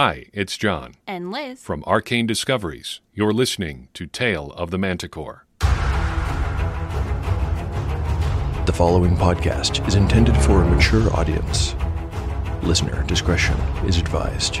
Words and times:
Hi, 0.00 0.26
it's 0.32 0.56
John. 0.56 0.94
And 1.08 1.32
Liz. 1.32 1.60
From 1.60 1.82
Arcane 1.84 2.24
Discoveries. 2.24 3.00
You're 3.14 3.32
listening 3.32 3.88
to 3.94 4.06
Tale 4.06 4.52
of 4.52 4.70
the 4.70 4.78
Manticore. 4.78 5.44
The 8.66 8.72
following 8.72 9.16
podcast 9.16 9.84
is 9.88 9.96
intended 9.96 10.36
for 10.36 10.62
a 10.62 10.64
mature 10.64 11.12
audience. 11.16 11.74
Listener 12.62 13.02
discretion 13.08 13.56
is 13.88 13.98
advised. 13.98 14.60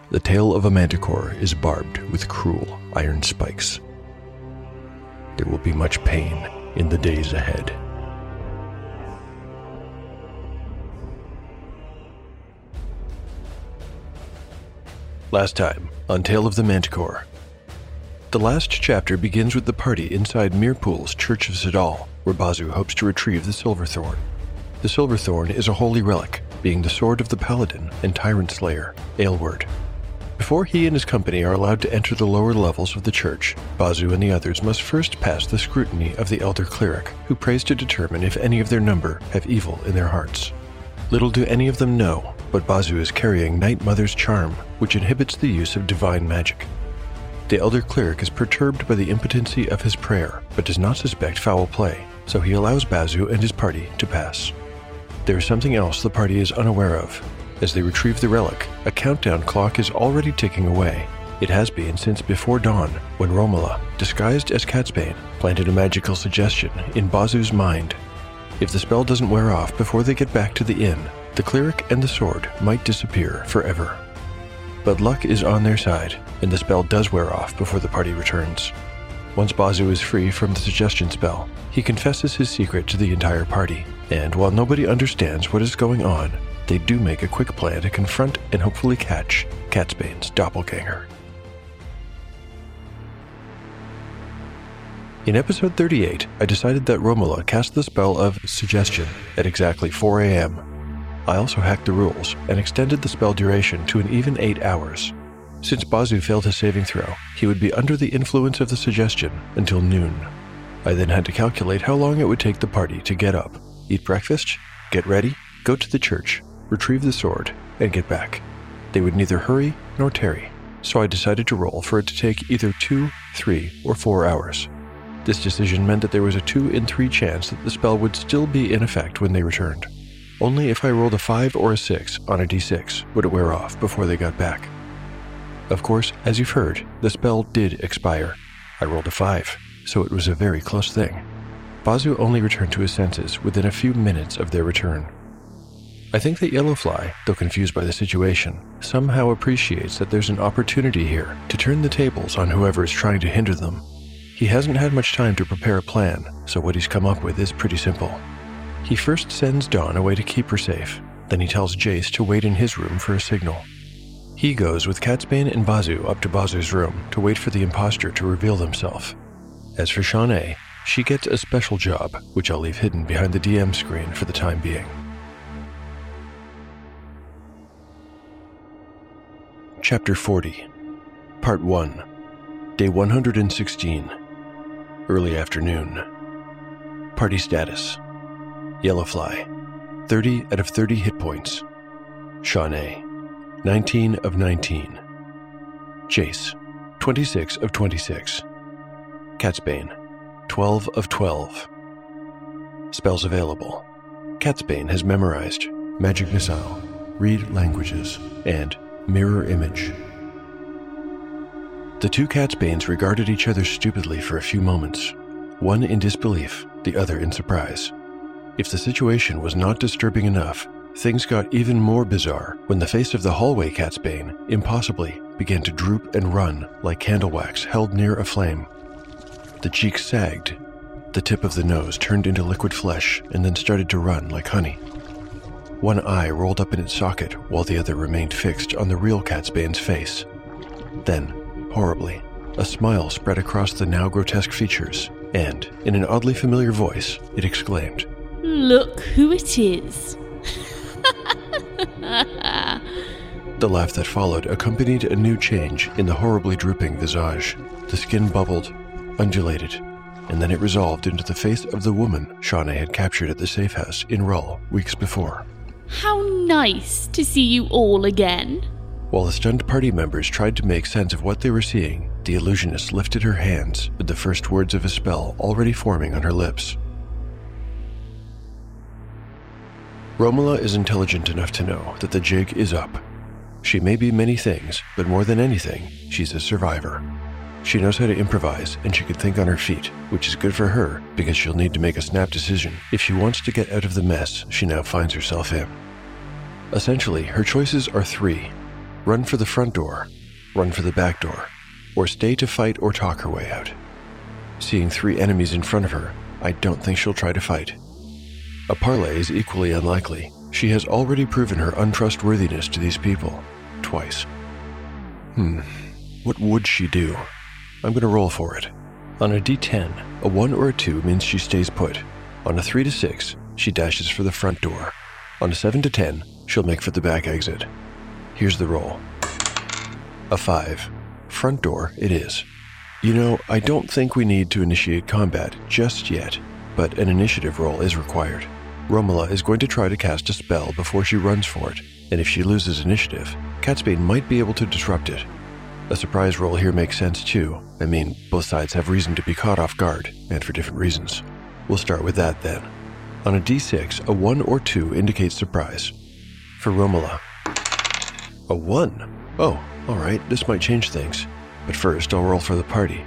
the 0.11 0.19
tail 0.19 0.53
of 0.53 0.65
a 0.65 0.69
manticore 0.69 1.33
is 1.39 1.53
barbed 1.53 1.97
with 2.11 2.27
cruel 2.27 2.77
iron 2.97 3.23
spikes. 3.23 3.79
There 5.37 5.47
will 5.49 5.57
be 5.59 5.71
much 5.71 6.03
pain 6.03 6.49
in 6.75 6.89
the 6.89 6.97
days 6.97 7.31
ahead. 7.31 7.73
Last 15.31 15.55
time 15.55 15.89
on 16.09 16.23
Tale 16.23 16.45
of 16.45 16.55
the 16.55 16.63
Manticore. 16.63 17.25
The 18.31 18.39
last 18.39 18.69
chapter 18.69 19.15
begins 19.15 19.55
with 19.55 19.63
the 19.65 19.71
party 19.71 20.13
inside 20.13 20.51
Mirpool's 20.51 21.15
Church 21.15 21.47
of 21.47 21.55
Sidal, 21.55 22.09
where 22.25 22.35
Bazu 22.35 22.69
hopes 22.69 22.93
to 22.95 23.05
retrieve 23.05 23.45
the 23.45 23.53
Silverthorn. 23.53 24.17
The 24.81 24.89
Silverthorn 24.89 25.51
is 25.51 25.69
a 25.69 25.73
holy 25.73 26.01
relic, 26.01 26.41
being 26.61 26.81
the 26.81 26.89
sword 26.89 27.21
of 27.21 27.29
the 27.29 27.37
paladin 27.37 27.89
and 28.03 28.13
tyrant 28.13 28.51
slayer, 28.51 28.93
Aylward. 29.17 29.65
Before 30.51 30.65
he 30.65 30.85
and 30.85 30.93
his 30.93 31.05
company 31.05 31.45
are 31.45 31.53
allowed 31.53 31.79
to 31.79 31.93
enter 31.93 32.13
the 32.13 32.27
lower 32.27 32.53
levels 32.53 32.97
of 32.97 33.03
the 33.03 33.09
church, 33.09 33.55
Bazu 33.77 34.11
and 34.11 34.21
the 34.21 34.33
others 34.33 34.61
must 34.61 34.81
first 34.81 35.17
pass 35.21 35.47
the 35.47 35.57
scrutiny 35.57 36.13
of 36.17 36.27
the 36.27 36.41
elder 36.41 36.65
cleric, 36.65 37.07
who 37.27 37.35
prays 37.35 37.63
to 37.63 37.73
determine 37.73 38.21
if 38.21 38.35
any 38.35 38.59
of 38.59 38.67
their 38.67 38.81
number 38.81 39.21
have 39.31 39.47
evil 39.47 39.79
in 39.85 39.93
their 39.93 40.09
hearts. 40.09 40.51
Little 41.09 41.29
do 41.29 41.45
any 41.45 41.69
of 41.69 41.77
them 41.77 41.95
know, 41.95 42.35
but 42.51 42.67
Bazu 42.67 42.99
is 42.99 43.11
carrying 43.11 43.59
Night 43.59 43.81
Mother's 43.85 44.13
charm, 44.13 44.51
which 44.79 44.97
inhibits 44.97 45.37
the 45.37 45.47
use 45.47 45.77
of 45.77 45.87
divine 45.87 46.27
magic. 46.27 46.67
The 47.47 47.59
elder 47.59 47.81
cleric 47.81 48.21
is 48.21 48.29
perturbed 48.29 48.85
by 48.89 48.95
the 48.95 49.09
impotency 49.09 49.69
of 49.69 49.81
his 49.81 49.95
prayer, 49.95 50.43
but 50.57 50.65
does 50.65 50.77
not 50.77 50.97
suspect 50.97 51.39
foul 51.39 51.67
play, 51.67 52.05
so 52.25 52.41
he 52.41 52.51
allows 52.51 52.83
Bazu 52.83 53.31
and 53.31 53.41
his 53.41 53.53
party 53.53 53.87
to 53.99 54.05
pass. 54.05 54.51
There 55.25 55.37
is 55.37 55.45
something 55.45 55.75
else 55.75 56.03
the 56.03 56.09
party 56.09 56.41
is 56.41 56.51
unaware 56.51 56.97
of. 56.97 57.23
As 57.61 57.75
they 57.75 57.83
retrieve 57.83 58.19
the 58.19 58.27
relic, 58.27 58.67
a 58.85 58.91
countdown 58.91 59.43
clock 59.43 59.77
is 59.77 59.91
already 59.91 60.31
ticking 60.31 60.65
away. 60.65 61.07
It 61.41 61.49
has 61.49 61.69
been 61.69 61.95
since 61.95 62.21
before 62.21 62.57
dawn, 62.57 62.89
when 63.17 63.31
Romola, 63.31 63.79
disguised 63.99 64.51
as 64.51 64.65
Catsbane, 64.65 65.15
planted 65.39 65.67
a 65.67 65.71
magical 65.71 66.15
suggestion 66.15 66.71
in 66.95 67.09
Bazu's 67.09 67.53
mind. 67.53 67.95
If 68.59 68.71
the 68.71 68.79
spell 68.79 69.03
doesn't 69.03 69.29
wear 69.29 69.51
off 69.51 69.77
before 69.77 70.01
they 70.01 70.15
get 70.15 70.33
back 70.33 70.55
to 70.55 70.63
the 70.63 70.85
inn, 70.85 70.99
the 71.35 71.43
cleric 71.43 71.89
and 71.91 72.01
the 72.01 72.07
sword 72.07 72.49
might 72.61 72.83
disappear 72.83 73.43
forever. 73.45 73.97
But 74.83 74.99
luck 74.99 75.25
is 75.25 75.43
on 75.43 75.63
their 75.63 75.77
side, 75.77 76.15
and 76.41 76.51
the 76.51 76.57
spell 76.57 76.81
does 76.81 77.11
wear 77.11 77.31
off 77.31 77.55
before 77.57 77.79
the 77.79 77.87
party 77.87 78.13
returns. 78.13 78.71
Once 79.35 79.53
Bazu 79.53 79.91
is 79.91 80.01
free 80.01 80.31
from 80.31 80.53
the 80.53 80.59
suggestion 80.59 81.11
spell, 81.11 81.47
he 81.69 81.83
confesses 81.83 82.35
his 82.35 82.49
secret 82.49 82.87
to 82.87 82.97
the 82.97 83.13
entire 83.13 83.45
party, 83.45 83.85
and 84.09 84.33
while 84.33 84.51
nobody 84.51 84.87
understands 84.87 85.53
what 85.53 85.61
is 85.61 85.75
going 85.75 86.03
on, 86.03 86.31
they 86.71 86.77
do 86.77 86.97
make 86.97 87.21
a 87.21 87.27
quick 87.27 87.53
plan 87.57 87.81
to 87.81 87.89
confront 87.89 88.37
and 88.53 88.61
hopefully 88.61 88.95
catch 88.95 89.45
Catsbane's 89.71 90.29
doppelganger. 90.29 91.05
In 95.25 95.35
episode 95.35 95.75
38, 95.75 96.27
I 96.39 96.45
decided 96.45 96.85
that 96.85 97.01
Romola 97.01 97.43
cast 97.45 97.75
the 97.75 97.83
spell 97.83 98.17
of 98.17 98.39
Suggestion 98.45 99.05
at 99.35 99.45
exactly 99.45 99.91
4 99.91 100.21
a.m. 100.21 100.57
I 101.27 101.35
also 101.35 101.59
hacked 101.59 101.87
the 101.87 101.91
rules 101.91 102.37
and 102.47 102.57
extended 102.57 103.01
the 103.01 103.09
spell 103.09 103.33
duration 103.33 103.85
to 103.87 103.99
an 103.99 104.09
even 104.09 104.39
8 104.39 104.63
hours. 104.63 105.11
Since 105.59 105.83
Bazu 105.83 106.23
failed 106.23 106.45
his 106.45 106.55
saving 106.55 106.85
throw, 106.85 107.15
he 107.35 107.47
would 107.47 107.59
be 107.59 107.73
under 107.73 107.97
the 107.97 108.07
influence 108.07 108.61
of 108.61 108.69
the 108.69 108.77
suggestion 108.77 109.33
until 109.57 109.81
noon. 109.81 110.17
I 110.85 110.93
then 110.93 111.09
had 111.09 111.25
to 111.25 111.33
calculate 111.33 111.81
how 111.81 111.95
long 111.95 112.21
it 112.21 112.27
would 112.29 112.39
take 112.39 112.61
the 112.61 112.65
party 112.65 113.01
to 113.01 113.13
get 113.13 113.35
up, 113.35 113.53
eat 113.89 114.05
breakfast, 114.05 114.57
get 114.89 115.05
ready, 115.05 115.35
go 115.65 115.75
to 115.75 115.91
the 115.91 115.99
church, 115.99 116.41
retrieve 116.71 117.03
the 117.03 117.13
sword, 117.13 117.53
and 117.79 117.93
get 117.93 118.09
back. 118.09 118.41
They 118.93 119.01
would 119.01 119.15
neither 119.15 119.37
hurry 119.37 119.75
nor 119.99 120.09
tarry, 120.09 120.49
so 120.81 121.01
I 121.01 121.07
decided 121.07 121.45
to 121.47 121.55
roll 121.55 121.83
for 121.83 121.99
it 121.99 122.07
to 122.07 122.17
take 122.17 122.49
either 122.49 122.73
two, 122.79 123.11
three, 123.35 123.71
or 123.85 123.93
four 123.93 124.25
hours. 124.25 124.67
This 125.23 125.43
decision 125.43 125.85
meant 125.85 126.01
that 126.01 126.11
there 126.11 126.23
was 126.23 126.35
a 126.35 126.41
2 126.41 126.69
in 126.71 126.87
3 126.87 127.07
chance 127.07 127.51
that 127.51 127.63
the 127.63 127.69
spell 127.69 127.95
would 127.99 128.15
still 128.15 128.47
be 128.47 128.73
in 128.73 128.81
effect 128.81 129.21
when 129.21 129.31
they 129.31 129.43
returned. 129.43 129.85
Only 130.39 130.71
if 130.71 130.83
I 130.83 130.89
rolled 130.89 131.13
a 131.13 131.19
5 131.19 131.55
or 131.55 131.73
a 131.73 131.77
6 131.77 132.19
on 132.27 132.41
a 132.41 132.47
d6 132.47 133.13
would 133.13 133.25
it 133.25 133.31
wear 133.31 133.53
off 133.53 133.79
before 133.79 134.07
they 134.07 134.17
got 134.17 134.35
back. 134.39 134.67
Of 135.69 135.83
course, 135.83 136.11
as 136.25 136.39
you've 136.39 136.49
heard, 136.49 136.85
the 137.01 137.09
spell 137.11 137.43
did 137.43 137.81
expire. 137.81 138.35
I 138.79 138.85
rolled 138.85 139.05
a 139.05 139.11
5, 139.11 139.57
so 139.85 140.01
it 140.01 140.11
was 140.11 140.27
a 140.27 140.33
very 140.33 140.59
close 140.59 140.91
thing. 140.91 141.23
Bazu 141.83 142.17
only 142.17 142.41
returned 142.41 142.71
to 142.71 142.81
his 142.81 142.91
senses 142.91 143.43
within 143.43 143.67
a 143.67 143.71
few 143.71 143.93
minutes 143.93 144.37
of 144.37 144.49
their 144.49 144.63
return. 144.63 145.07
I 146.13 146.19
think 146.19 146.39
that 146.39 146.51
Yellowfly, 146.51 147.13
though 147.25 147.33
confused 147.33 147.73
by 147.73 147.85
the 147.85 147.93
situation, 147.93 148.59
somehow 148.81 149.29
appreciates 149.29 149.97
that 149.97 150.09
there's 150.09 150.29
an 150.29 150.39
opportunity 150.39 151.07
here 151.07 151.37
to 151.47 151.55
turn 151.55 151.81
the 151.81 151.87
tables 151.87 152.37
on 152.37 152.49
whoever 152.49 152.83
is 152.83 152.91
trying 152.91 153.21
to 153.21 153.29
hinder 153.29 153.55
them. 153.55 153.81
He 154.35 154.45
hasn't 154.45 154.75
had 154.75 154.91
much 154.91 155.13
time 155.13 155.37
to 155.37 155.45
prepare 155.45 155.77
a 155.77 155.81
plan, 155.81 156.25
so 156.45 156.59
what 156.59 156.75
he's 156.75 156.87
come 156.87 157.05
up 157.05 157.23
with 157.23 157.39
is 157.39 157.53
pretty 157.53 157.77
simple. 157.77 158.13
He 158.83 158.97
first 158.97 159.31
sends 159.31 159.69
Dawn 159.69 159.95
away 159.95 160.15
to 160.15 160.23
keep 160.23 160.49
her 160.49 160.57
safe, 160.57 160.99
then 161.29 161.39
he 161.39 161.47
tells 161.47 161.77
Jace 161.77 162.11
to 162.11 162.25
wait 162.25 162.43
in 162.43 162.55
his 162.55 162.77
room 162.77 162.99
for 162.99 163.15
a 163.15 163.21
signal. 163.21 163.55
He 164.35 164.53
goes 164.53 164.87
with 164.87 164.99
Catsbane 164.99 165.53
and 165.53 165.65
Bazu 165.65 166.03
up 166.09 166.19
to 166.21 166.29
Bazu's 166.29 166.73
room 166.73 167.05
to 167.11 167.21
wait 167.21 167.37
for 167.37 167.51
the 167.51 167.63
impostor 167.63 168.11
to 168.11 168.27
reveal 168.27 168.57
himself. 168.57 169.15
As 169.77 169.89
for 169.89 170.03
Shawnee, 170.03 170.57
she 170.85 171.03
gets 171.03 171.27
a 171.27 171.37
special 171.37 171.77
job, 171.77 172.11
which 172.33 172.51
I'll 172.51 172.59
leave 172.59 172.77
hidden 172.77 173.05
behind 173.05 173.31
the 173.31 173.39
DM 173.39 173.73
screen 173.73 174.11
for 174.11 174.25
the 174.25 174.33
time 174.33 174.59
being. 174.59 174.87
Chapter 179.91 180.15
40, 180.15 180.69
Part 181.41 181.61
1, 181.61 182.03
Day 182.77 182.87
116, 182.87 184.09
Early 185.09 185.35
Afternoon. 185.35 187.11
Party 187.17 187.37
status 187.37 187.97
Yellowfly, 188.81 190.07
30 190.07 190.45
out 190.45 190.61
of 190.61 190.67
30 190.69 190.95
hit 190.95 191.19
points. 191.19 191.65
Shawnee, 192.41 193.03
19 193.65 194.15
of 194.23 194.37
19. 194.37 194.97
Jace, 196.07 196.55
26 197.01 197.57
of 197.57 197.73
26. 197.73 198.43
Catsbane, 199.39 199.93
12 200.47 200.87
of 200.87 201.09
12. 201.09 201.67
Spells 202.91 203.25
available. 203.25 203.85
Catsbane 204.39 204.89
has 204.89 205.03
memorized 205.03 205.69
Magic 205.99 206.31
Missile, 206.31 206.81
Read 207.19 207.51
Languages, 207.51 208.19
and 208.45 208.77
Mirror 209.11 209.43
Image. 209.45 209.91
The 211.99 212.07
two 212.09 212.27
Catsbanes 212.27 212.87
regarded 212.87 213.27
each 213.27 213.49
other 213.49 213.65
stupidly 213.65 214.21
for 214.21 214.37
a 214.37 214.41
few 214.41 214.61
moments, 214.61 215.13
one 215.59 215.83
in 215.83 215.99
disbelief, 215.99 216.65
the 216.83 216.95
other 216.95 217.19
in 217.19 217.29
surprise. 217.29 217.91
If 218.57 218.71
the 218.71 218.77
situation 218.77 219.41
was 219.41 219.53
not 219.53 219.81
disturbing 219.81 220.25
enough, 220.25 220.65
things 220.95 221.25
got 221.25 221.53
even 221.53 221.77
more 221.77 222.05
bizarre 222.05 222.57
when 222.67 222.79
the 222.79 222.87
face 222.87 223.13
of 223.13 223.21
the 223.21 223.33
hallway 223.33 223.69
Catsbane 223.69 224.33
impossibly 224.49 225.21
began 225.37 225.61
to 225.63 225.71
droop 225.71 226.15
and 226.15 226.33
run 226.33 226.65
like 226.81 226.99
candle 227.01 227.31
wax 227.31 227.65
held 227.65 227.93
near 227.93 228.15
a 228.15 228.23
flame. 228.23 228.65
The 229.61 229.69
cheeks 229.69 230.05
sagged, 230.05 230.55
the 231.11 231.21
tip 231.21 231.43
of 231.43 231.55
the 231.55 231.65
nose 231.65 231.97
turned 231.97 232.27
into 232.27 232.43
liquid 232.43 232.73
flesh 232.73 233.21
and 233.31 233.43
then 233.43 233.57
started 233.57 233.89
to 233.89 233.99
run 233.99 234.29
like 234.29 234.47
honey. 234.47 234.79
One 235.81 235.99
eye 236.01 236.29
rolled 236.29 236.61
up 236.61 236.73
in 236.73 236.79
its 236.79 236.93
socket 236.93 237.33
while 237.49 237.63
the 237.63 237.77
other 237.77 237.95
remained 237.95 238.35
fixed 238.35 238.75
on 238.75 238.87
the 238.87 238.95
real 238.95 239.19
Catsbane's 239.19 239.79
face. 239.79 240.25
Then, 241.05 241.33
horribly, 241.73 242.21
A 242.57 242.65
smile 242.65 243.09
spread 243.09 243.37
across 243.37 243.73
the 243.73 243.85
now 243.85 244.09
grotesque 244.09 244.51
features, 244.51 245.09
and, 245.33 245.67
in 245.85 245.95
an 245.95 246.05
oddly 246.05 246.33
familiar 246.33 246.71
voice, 246.71 247.17
it 247.35 247.45
exclaimed, 247.45 248.05
Look 248.43 248.99
who 248.99 249.31
it 249.31 249.57
is. 249.57 250.17
The 253.59 253.69
laugh 253.69 253.93
that 253.93 254.05
followed 254.07 254.47
accompanied 254.47 255.05
a 255.05 255.15
new 255.15 255.37
change 255.37 255.89
in 255.97 256.05
the 256.05 256.13
horribly 256.13 256.55
drooping 256.55 256.97
visage. 256.97 257.55
The 257.87 257.97
skin 257.97 258.27
bubbled, 258.27 258.73
undulated, 259.17 259.75
and 260.29 260.41
then 260.41 260.51
it 260.51 260.59
resolved 260.59 261.07
into 261.07 261.23
the 261.23 261.33
face 261.33 261.65
of 261.65 261.83
the 261.83 261.93
woman 261.93 262.35
Shawnee 262.41 262.77
had 262.77 262.91
captured 262.91 263.29
at 263.29 263.37
the 263.37 263.47
safe 263.47 263.73
house 263.73 264.05
in 264.09 264.23
Rull 264.23 264.59
weeks 264.71 264.93
before. 264.93 265.45
How 265.91 266.21
nice 266.45 267.07
to 267.07 267.23
see 267.23 267.43
you 267.43 267.67
all 267.67 268.05
again. 268.05 268.65
While 269.09 269.25
the 269.25 269.31
stunned 269.33 269.67
party 269.67 269.91
members 269.91 270.29
tried 270.29 270.55
to 270.55 270.65
make 270.65 270.85
sense 270.85 271.13
of 271.13 271.21
what 271.21 271.41
they 271.41 271.51
were 271.51 271.61
seeing, 271.61 272.09
the 272.23 272.35
illusionist 272.35 272.93
lifted 272.93 273.21
her 273.23 273.33
hands 273.33 273.91
with 273.97 274.07
the 274.07 274.15
first 274.15 274.49
words 274.49 274.73
of 274.73 274.85
a 274.85 274.89
spell 274.89 275.35
already 275.37 275.73
forming 275.73 276.15
on 276.15 276.23
her 276.23 276.31
lips. 276.31 276.77
Romola 280.17 280.55
is 280.55 280.75
intelligent 280.75 281.29
enough 281.29 281.51
to 281.53 281.63
know 281.63 281.95
that 281.99 282.11
the 282.11 282.21
jig 282.21 282.53
is 282.53 282.73
up. 282.73 282.97
She 283.61 283.81
may 283.81 283.97
be 283.97 284.11
many 284.11 284.37
things, 284.37 284.81
but 284.95 285.07
more 285.07 285.25
than 285.25 285.39
anything, 285.39 285.89
she's 286.09 286.33
a 286.33 286.39
survivor. 286.39 287.03
She 287.63 287.79
knows 287.79 287.97
how 287.97 288.07
to 288.07 288.17
improvise 288.17 288.77
and 288.83 288.95
she 288.95 289.03
can 289.03 289.15
think 289.15 289.37
on 289.37 289.47
her 289.47 289.57
feet, 289.57 289.87
which 290.09 290.27
is 290.27 290.35
good 290.35 290.53
for 290.53 290.67
her 290.67 291.01
because 291.15 291.37
she'll 291.37 291.53
need 291.53 291.73
to 291.73 291.79
make 291.79 291.97
a 291.97 292.01
snap 292.01 292.29
decision 292.29 292.73
if 292.91 293.01
she 293.01 293.13
wants 293.13 293.41
to 293.41 293.51
get 293.51 293.71
out 293.71 293.85
of 293.85 293.93
the 293.93 294.03
mess 294.03 294.45
she 294.49 294.65
now 294.65 294.81
finds 294.83 295.13
herself 295.13 295.53
in. 295.53 295.67
Essentially, 296.73 297.23
her 297.23 297.43
choices 297.43 297.87
are 297.89 298.03
three 298.03 298.49
run 299.05 299.23
for 299.23 299.37
the 299.37 299.45
front 299.45 299.73
door, 299.73 300.07
run 300.55 300.71
for 300.71 300.83
the 300.83 300.91
back 300.91 301.19
door, 301.21 301.47
or 301.95 302.05
stay 302.07 302.35
to 302.35 302.45
fight 302.45 302.77
or 302.81 302.93
talk 302.93 303.21
her 303.21 303.29
way 303.29 303.49
out. 303.51 303.71
Seeing 304.59 304.89
three 304.89 305.19
enemies 305.19 305.53
in 305.53 305.63
front 305.63 305.85
of 305.85 305.91
her, 305.91 306.13
I 306.41 306.51
don't 306.51 306.81
think 306.81 306.97
she'll 306.97 307.13
try 307.13 307.33
to 307.33 307.41
fight. 307.41 307.73
A 308.69 308.75
parley 308.75 309.17
is 309.17 309.31
equally 309.31 309.71
unlikely. 309.71 310.31
She 310.51 310.69
has 310.69 310.85
already 310.85 311.25
proven 311.25 311.57
her 311.57 311.73
untrustworthiness 311.77 312.67
to 312.69 312.79
these 312.79 312.97
people, 312.97 313.43
twice. 313.81 314.23
Hmm, 315.35 315.61
what 316.23 316.39
would 316.39 316.67
she 316.67 316.87
do? 316.87 317.17
I'm 317.83 317.93
going 317.93 318.01
to 318.01 318.07
roll 318.07 318.29
for 318.29 318.55
it. 318.55 318.69
On 319.19 319.35
a 319.35 319.39
d10, 319.39 320.21
a 320.23 320.27
1 320.27 320.53
or 320.53 320.69
a 320.69 320.73
2 320.73 321.01
means 321.01 321.23
she 321.23 321.37
stays 321.37 321.69
put. 321.69 321.99
On 322.45 322.57
a 322.59 322.61
3 322.61 322.83
to 322.83 322.91
6, 322.91 323.35
she 323.55 323.71
dashes 323.71 324.07
for 324.07 324.21
the 324.23 324.31
front 324.31 324.61
door. 324.61 324.93
On 325.41 325.51
a 325.51 325.55
7 325.55 325.81
to 325.81 325.89
10, 325.89 326.23
she'll 326.45 326.63
make 326.63 326.81
for 326.81 326.91
the 326.91 327.01
back 327.01 327.27
exit. 327.27 327.65
Here's 328.35 328.57
the 328.57 328.67
roll 328.67 328.99
a 330.29 330.37
5. 330.37 330.89
Front 331.27 331.61
door, 331.61 331.91
it 331.97 332.11
is. 332.11 332.43
You 333.01 333.15
know, 333.15 333.39
I 333.49 333.59
don't 333.59 333.89
think 333.89 334.15
we 334.15 334.25
need 334.25 334.51
to 334.51 334.61
initiate 334.61 335.07
combat 335.07 335.55
just 335.67 336.11
yet, 336.11 336.37
but 336.75 336.99
an 336.99 337.09
initiative 337.09 337.59
roll 337.59 337.81
is 337.81 337.97
required. 337.97 338.45
Romola 338.89 339.29
is 339.31 339.41
going 339.41 339.59
to 339.59 339.67
try 339.67 339.89
to 339.89 339.97
cast 339.97 340.29
a 340.29 340.33
spell 340.33 340.71
before 340.73 341.03
she 341.03 341.15
runs 341.15 341.45
for 341.47 341.71
it, 341.71 341.81
and 342.11 342.21
if 342.21 342.27
she 342.27 342.43
loses 342.43 342.81
initiative, 342.81 343.35
Catsbane 343.61 343.99
might 343.99 344.29
be 344.29 344.39
able 344.39 344.53
to 344.53 344.65
disrupt 344.65 345.09
it. 345.09 345.25
A 345.91 345.95
surprise 345.97 346.39
roll 346.39 346.55
here 346.55 346.71
makes 346.71 346.97
sense 346.97 347.21
too. 347.21 347.61
I 347.81 347.85
mean, 347.85 348.15
both 348.29 348.45
sides 348.45 348.71
have 348.71 348.87
reason 348.87 349.13
to 349.15 349.21
be 349.23 349.35
caught 349.35 349.59
off 349.59 349.75
guard, 349.75 350.09
and 350.29 350.41
for 350.41 350.53
different 350.53 350.79
reasons. 350.79 351.21
We'll 351.67 351.77
start 351.77 352.01
with 352.01 352.15
that 352.15 352.41
then. 352.41 352.63
On 353.25 353.35
a 353.35 353.41
d6, 353.41 354.07
a 354.07 354.13
1 354.13 354.41
or 354.43 354.61
2 354.61 354.95
indicates 354.95 355.35
surprise. 355.35 355.91
For 356.61 356.71
Romola, 356.71 357.19
a 358.49 358.55
1. 358.55 359.33
Oh, 359.37 359.61
alright, 359.89 360.21
this 360.29 360.47
might 360.47 360.61
change 360.61 360.91
things. 360.91 361.27
But 361.67 361.75
first, 361.75 362.13
I'll 362.13 362.23
roll 362.23 362.39
for 362.39 362.55
the 362.55 362.63
party. 362.63 363.03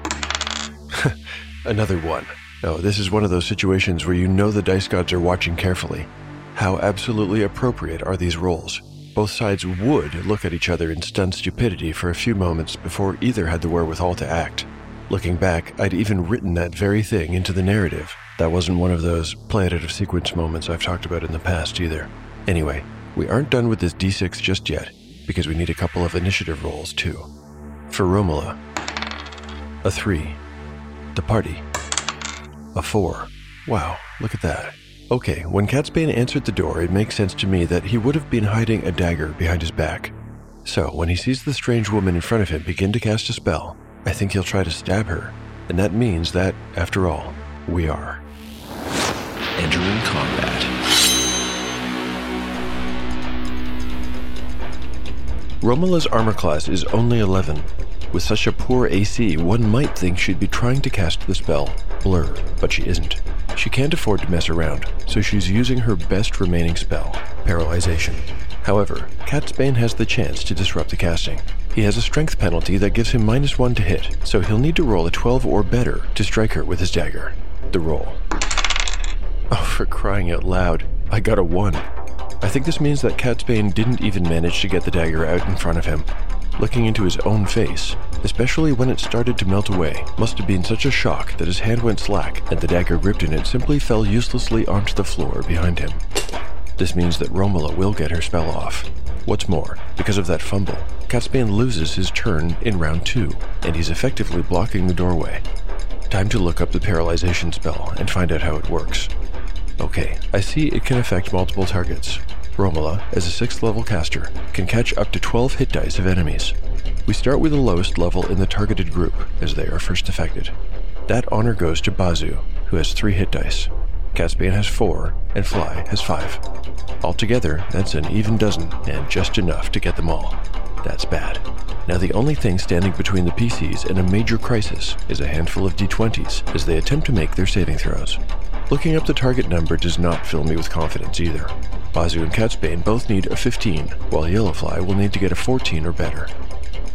Another 1.64 1.98
1. 1.98 2.26
Oh, 2.64 2.76
this 2.76 2.98
is 2.98 3.10
one 3.10 3.24
of 3.24 3.30
those 3.30 3.46
situations 3.46 4.04
where 4.04 4.14
you 4.14 4.28
know 4.28 4.50
the 4.50 4.60
dice 4.60 4.88
gods 4.88 5.10
are 5.14 5.20
watching 5.20 5.56
carefully. 5.56 6.06
How 6.54 6.76
absolutely 6.80 7.44
appropriate 7.44 8.02
are 8.02 8.18
these 8.18 8.36
rolls? 8.36 8.82
Both 9.14 9.30
sides 9.30 9.64
would 9.64 10.26
look 10.26 10.44
at 10.44 10.52
each 10.52 10.68
other 10.68 10.90
in 10.90 11.00
stunned 11.00 11.36
stupidity 11.36 11.92
for 11.92 12.10
a 12.10 12.14
few 12.16 12.34
moments 12.34 12.74
before 12.74 13.16
either 13.20 13.46
had 13.46 13.62
the 13.62 13.68
wherewithal 13.68 14.16
to 14.16 14.28
act. 14.28 14.66
Looking 15.08 15.36
back, 15.36 15.78
I'd 15.78 15.94
even 15.94 16.26
written 16.26 16.54
that 16.54 16.74
very 16.74 17.02
thing 17.02 17.34
into 17.34 17.52
the 17.52 17.62
narrative. 17.62 18.12
That 18.38 18.50
wasn't 18.50 18.78
one 18.78 18.90
of 18.90 19.02
those 19.02 19.34
play 19.34 19.66
it 19.66 19.72
out 19.72 19.84
of 19.84 19.92
sequence 19.92 20.34
moments 20.34 20.68
I've 20.68 20.82
talked 20.82 21.06
about 21.06 21.22
in 21.22 21.30
the 21.30 21.38
past 21.38 21.80
either. 21.80 22.10
Anyway, 22.48 22.82
we 23.14 23.28
aren't 23.28 23.50
done 23.50 23.68
with 23.68 23.78
this 23.78 23.94
d6 23.94 24.42
just 24.42 24.68
yet, 24.68 24.90
because 25.28 25.46
we 25.46 25.54
need 25.54 25.70
a 25.70 25.74
couple 25.74 26.04
of 26.04 26.16
initiative 26.16 26.64
rolls 26.64 26.92
too. 26.92 27.24
For 27.90 28.06
Romola, 28.06 28.58
a 29.84 29.90
3. 29.92 30.34
The 31.14 31.22
party, 31.22 31.62
a 32.74 32.82
4. 32.82 33.28
Wow, 33.68 33.96
look 34.20 34.34
at 34.34 34.42
that. 34.42 34.74
Okay, 35.10 35.42
when 35.42 35.66
Catsbane 35.66 36.16
answered 36.16 36.46
the 36.46 36.52
door, 36.52 36.80
it 36.80 36.90
makes 36.90 37.14
sense 37.14 37.34
to 37.34 37.46
me 37.46 37.66
that 37.66 37.84
he 37.84 37.98
would 37.98 38.14
have 38.14 38.30
been 38.30 38.44
hiding 38.44 38.86
a 38.86 38.90
dagger 38.90 39.28
behind 39.38 39.60
his 39.60 39.70
back. 39.70 40.12
So, 40.64 40.88
when 40.88 41.10
he 41.10 41.14
sees 41.14 41.44
the 41.44 41.52
strange 41.52 41.90
woman 41.90 42.14
in 42.14 42.22
front 42.22 42.42
of 42.42 42.48
him 42.48 42.62
begin 42.62 42.90
to 42.92 42.98
cast 42.98 43.28
a 43.28 43.34
spell, 43.34 43.76
I 44.06 44.12
think 44.12 44.32
he'll 44.32 44.42
try 44.42 44.64
to 44.64 44.70
stab 44.70 45.04
her. 45.06 45.30
And 45.68 45.78
that 45.78 45.92
means 45.92 46.32
that, 46.32 46.54
after 46.76 47.06
all, 47.06 47.34
we 47.68 47.86
are. 47.86 48.22
Entering 49.58 50.00
combat. 50.04 50.64
Romola's 55.62 56.06
armor 56.06 56.32
class 56.32 56.66
is 56.66 56.84
only 56.84 57.18
11. 57.18 57.62
With 58.14 58.22
such 58.22 58.46
a 58.46 58.52
poor 58.52 58.86
AC, 58.86 59.36
one 59.36 59.68
might 59.68 59.98
think 59.98 60.18
she'd 60.18 60.40
be 60.40 60.48
trying 60.48 60.80
to 60.80 60.88
cast 60.88 61.26
the 61.26 61.34
spell 61.34 61.74
Blur, 62.02 62.34
but 62.58 62.72
she 62.72 62.86
isn't. 62.86 63.20
She 63.64 63.70
can't 63.70 63.94
afford 63.94 64.20
to 64.20 64.30
mess 64.30 64.50
around, 64.50 64.84
so 65.06 65.22
she's 65.22 65.48
using 65.48 65.78
her 65.78 65.96
best 65.96 66.38
remaining 66.38 66.76
spell, 66.76 67.12
Paralyzation. 67.46 68.12
However, 68.64 69.08
Catsbane 69.20 69.76
has 69.76 69.94
the 69.94 70.04
chance 70.04 70.44
to 70.44 70.54
disrupt 70.54 70.90
the 70.90 70.96
casting. 70.96 71.40
He 71.74 71.80
has 71.84 71.96
a 71.96 72.02
strength 72.02 72.38
penalty 72.38 72.76
that 72.76 72.92
gives 72.92 73.12
him 73.12 73.24
minus 73.24 73.58
one 73.58 73.74
to 73.76 73.82
hit, 73.82 74.18
so 74.22 74.40
he'll 74.40 74.58
need 74.58 74.76
to 74.76 74.84
roll 74.84 75.06
a 75.06 75.10
12 75.10 75.46
or 75.46 75.62
better 75.62 76.02
to 76.14 76.24
strike 76.24 76.52
her 76.52 76.62
with 76.62 76.78
his 76.78 76.90
dagger. 76.90 77.32
The 77.72 77.80
roll. 77.80 78.12
Oh, 79.50 79.66
for 79.74 79.86
crying 79.86 80.30
out 80.30 80.44
loud, 80.44 80.84
I 81.10 81.20
got 81.20 81.38
a 81.38 81.42
1. 81.42 81.74
I 81.74 82.48
think 82.50 82.66
this 82.66 82.82
means 82.82 83.00
that 83.00 83.16
Catsbane 83.16 83.72
didn't 83.72 84.02
even 84.02 84.24
manage 84.24 84.60
to 84.60 84.68
get 84.68 84.84
the 84.84 84.90
dagger 84.90 85.24
out 85.24 85.48
in 85.48 85.56
front 85.56 85.78
of 85.78 85.86
him. 85.86 86.04
Looking 86.60 86.84
into 86.84 87.04
his 87.04 87.16
own 87.20 87.46
face, 87.46 87.96
especially 88.24 88.72
when 88.72 88.90
it 88.90 88.98
started 88.98 89.38
to 89.38 89.46
melt 89.46 89.68
away, 89.68 90.04
must 90.18 90.38
have 90.38 90.46
been 90.46 90.64
such 90.64 90.86
a 90.86 90.90
shock 90.90 91.36
that 91.36 91.46
his 91.46 91.60
hand 91.60 91.82
went 91.82 92.00
slack 92.00 92.42
and 92.50 92.60
the 92.60 92.66
dagger 92.66 92.98
gripped 92.98 93.22
in 93.22 93.32
it 93.32 93.46
simply 93.46 93.78
fell 93.78 94.04
uselessly 94.04 94.66
onto 94.66 94.94
the 94.94 95.04
floor 95.04 95.42
behind 95.46 95.78
him. 95.78 95.92
This 96.76 96.96
means 96.96 97.18
that 97.18 97.30
Romola 97.30 97.76
will 97.76 97.92
get 97.92 98.10
her 98.10 98.22
spell 98.22 98.50
off. 98.50 98.88
What's 99.26 99.48
more, 99.48 99.78
because 99.96 100.18
of 100.18 100.26
that 100.26 100.42
fumble, 100.42 100.78
Catsbane 101.08 101.50
loses 101.50 101.94
his 101.94 102.10
turn 102.10 102.56
in 102.62 102.78
round 102.78 103.06
two, 103.06 103.30
and 103.62 103.76
he's 103.76 103.90
effectively 103.90 104.42
blocking 104.42 104.86
the 104.86 104.94
doorway. 104.94 105.40
Time 106.10 106.28
to 106.30 106.38
look 106.38 106.60
up 106.60 106.72
the 106.72 106.80
paralyzation 106.80 107.54
spell 107.54 107.94
and 107.98 108.10
find 108.10 108.32
out 108.32 108.42
how 108.42 108.56
it 108.56 108.68
works. 108.68 109.08
Okay, 109.80 110.18
I 110.32 110.40
see 110.40 110.68
it 110.68 110.84
can 110.84 110.98
affect 110.98 111.32
multiple 111.32 111.66
targets. 111.66 112.18
Romola, 112.56 113.02
as 113.12 113.26
a 113.26 113.46
6th 113.46 113.62
level 113.62 113.82
caster, 113.82 114.30
can 114.52 114.66
catch 114.66 114.96
up 114.96 115.10
to 115.12 115.20
12 115.20 115.54
hit 115.54 115.72
dice 115.72 115.98
of 115.98 116.06
enemies. 116.06 116.54
We 117.06 117.12
start 117.12 117.40
with 117.40 117.52
the 117.52 117.58
lowest 117.58 117.98
level 117.98 118.26
in 118.28 118.38
the 118.38 118.46
targeted 118.46 118.90
group, 118.90 119.14
as 119.42 119.54
they 119.54 119.66
are 119.66 119.78
first 119.78 120.08
affected. 120.08 120.50
That 121.06 121.30
honor 121.30 121.52
goes 121.52 121.82
to 121.82 121.92
Bazu, 121.92 122.42
who 122.66 122.76
has 122.78 122.94
3 122.94 123.12
hit 123.12 123.30
dice. 123.30 123.68
Catsbane 124.14 124.52
has 124.52 124.66
4, 124.66 125.12
and 125.34 125.46
Fly 125.46 125.86
has 125.90 126.00
5. 126.00 127.04
Altogether, 127.04 127.62
that's 127.70 127.94
an 127.94 128.10
even 128.10 128.38
dozen, 128.38 128.72
and 128.88 129.10
just 129.10 129.36
enough 129.36 129.70
to 129.72 129.80
get 129.80 129.96
them 129.96 130.08
all. 130.08 130.34
That's 130.82 131.04
bad. 131.04 131.38
Now, 131.86 131.98
the 131.98 132.12
only 132.14 132.34
thing 132.34 132.58
standing 132.58 132.92
between 132.92 133.26
the 133.26 133.32
PCs 133.32 133.90
and 133.90 133.98
a 133.98 134.10
major 134.10 134.38
crisis 134.38 134.96
is 135.10 135.20
a 135.20 135.26
handful 135.26 135.66
of 135.66 135.76
d20s 135.76 136.54
as 136.54 136.64
they 136.64 136.78
attempt 136.78 137.04
to 137.06 137.12
make 137.12 137.34
their 137.34 137.46
saving 137.46 137.76
throws. 137.76 138.18
Looking 138.70 138.96
up 138.96 139.04
the 139.04 139.12
target 139.12 139.50
number 139.50 139.76
does 139.76 139.98
not 139.98 140.26
fill 140.26 140.44
me 140.44 140.56
with 140.56 140.70
confidence 140.70 141.20
either. 141.20 141.46
Bazu 141.92 142.22
and 142.22 142.32
Catsbane 142.32 142.82
both 142.82 143.10
need 143.10 143.26
a 143.26 143.36
15, 143.36 143.88
while 144.08 144.24
Yellowfly 144.24 144.86
will 144.86 144.94
need 144.94 145.12
to 145.12 145.18
get 145.18 145.32
a 145.32 145.36
14 145.36 145.84
or 145.84 145.92
better. 145.92 146.28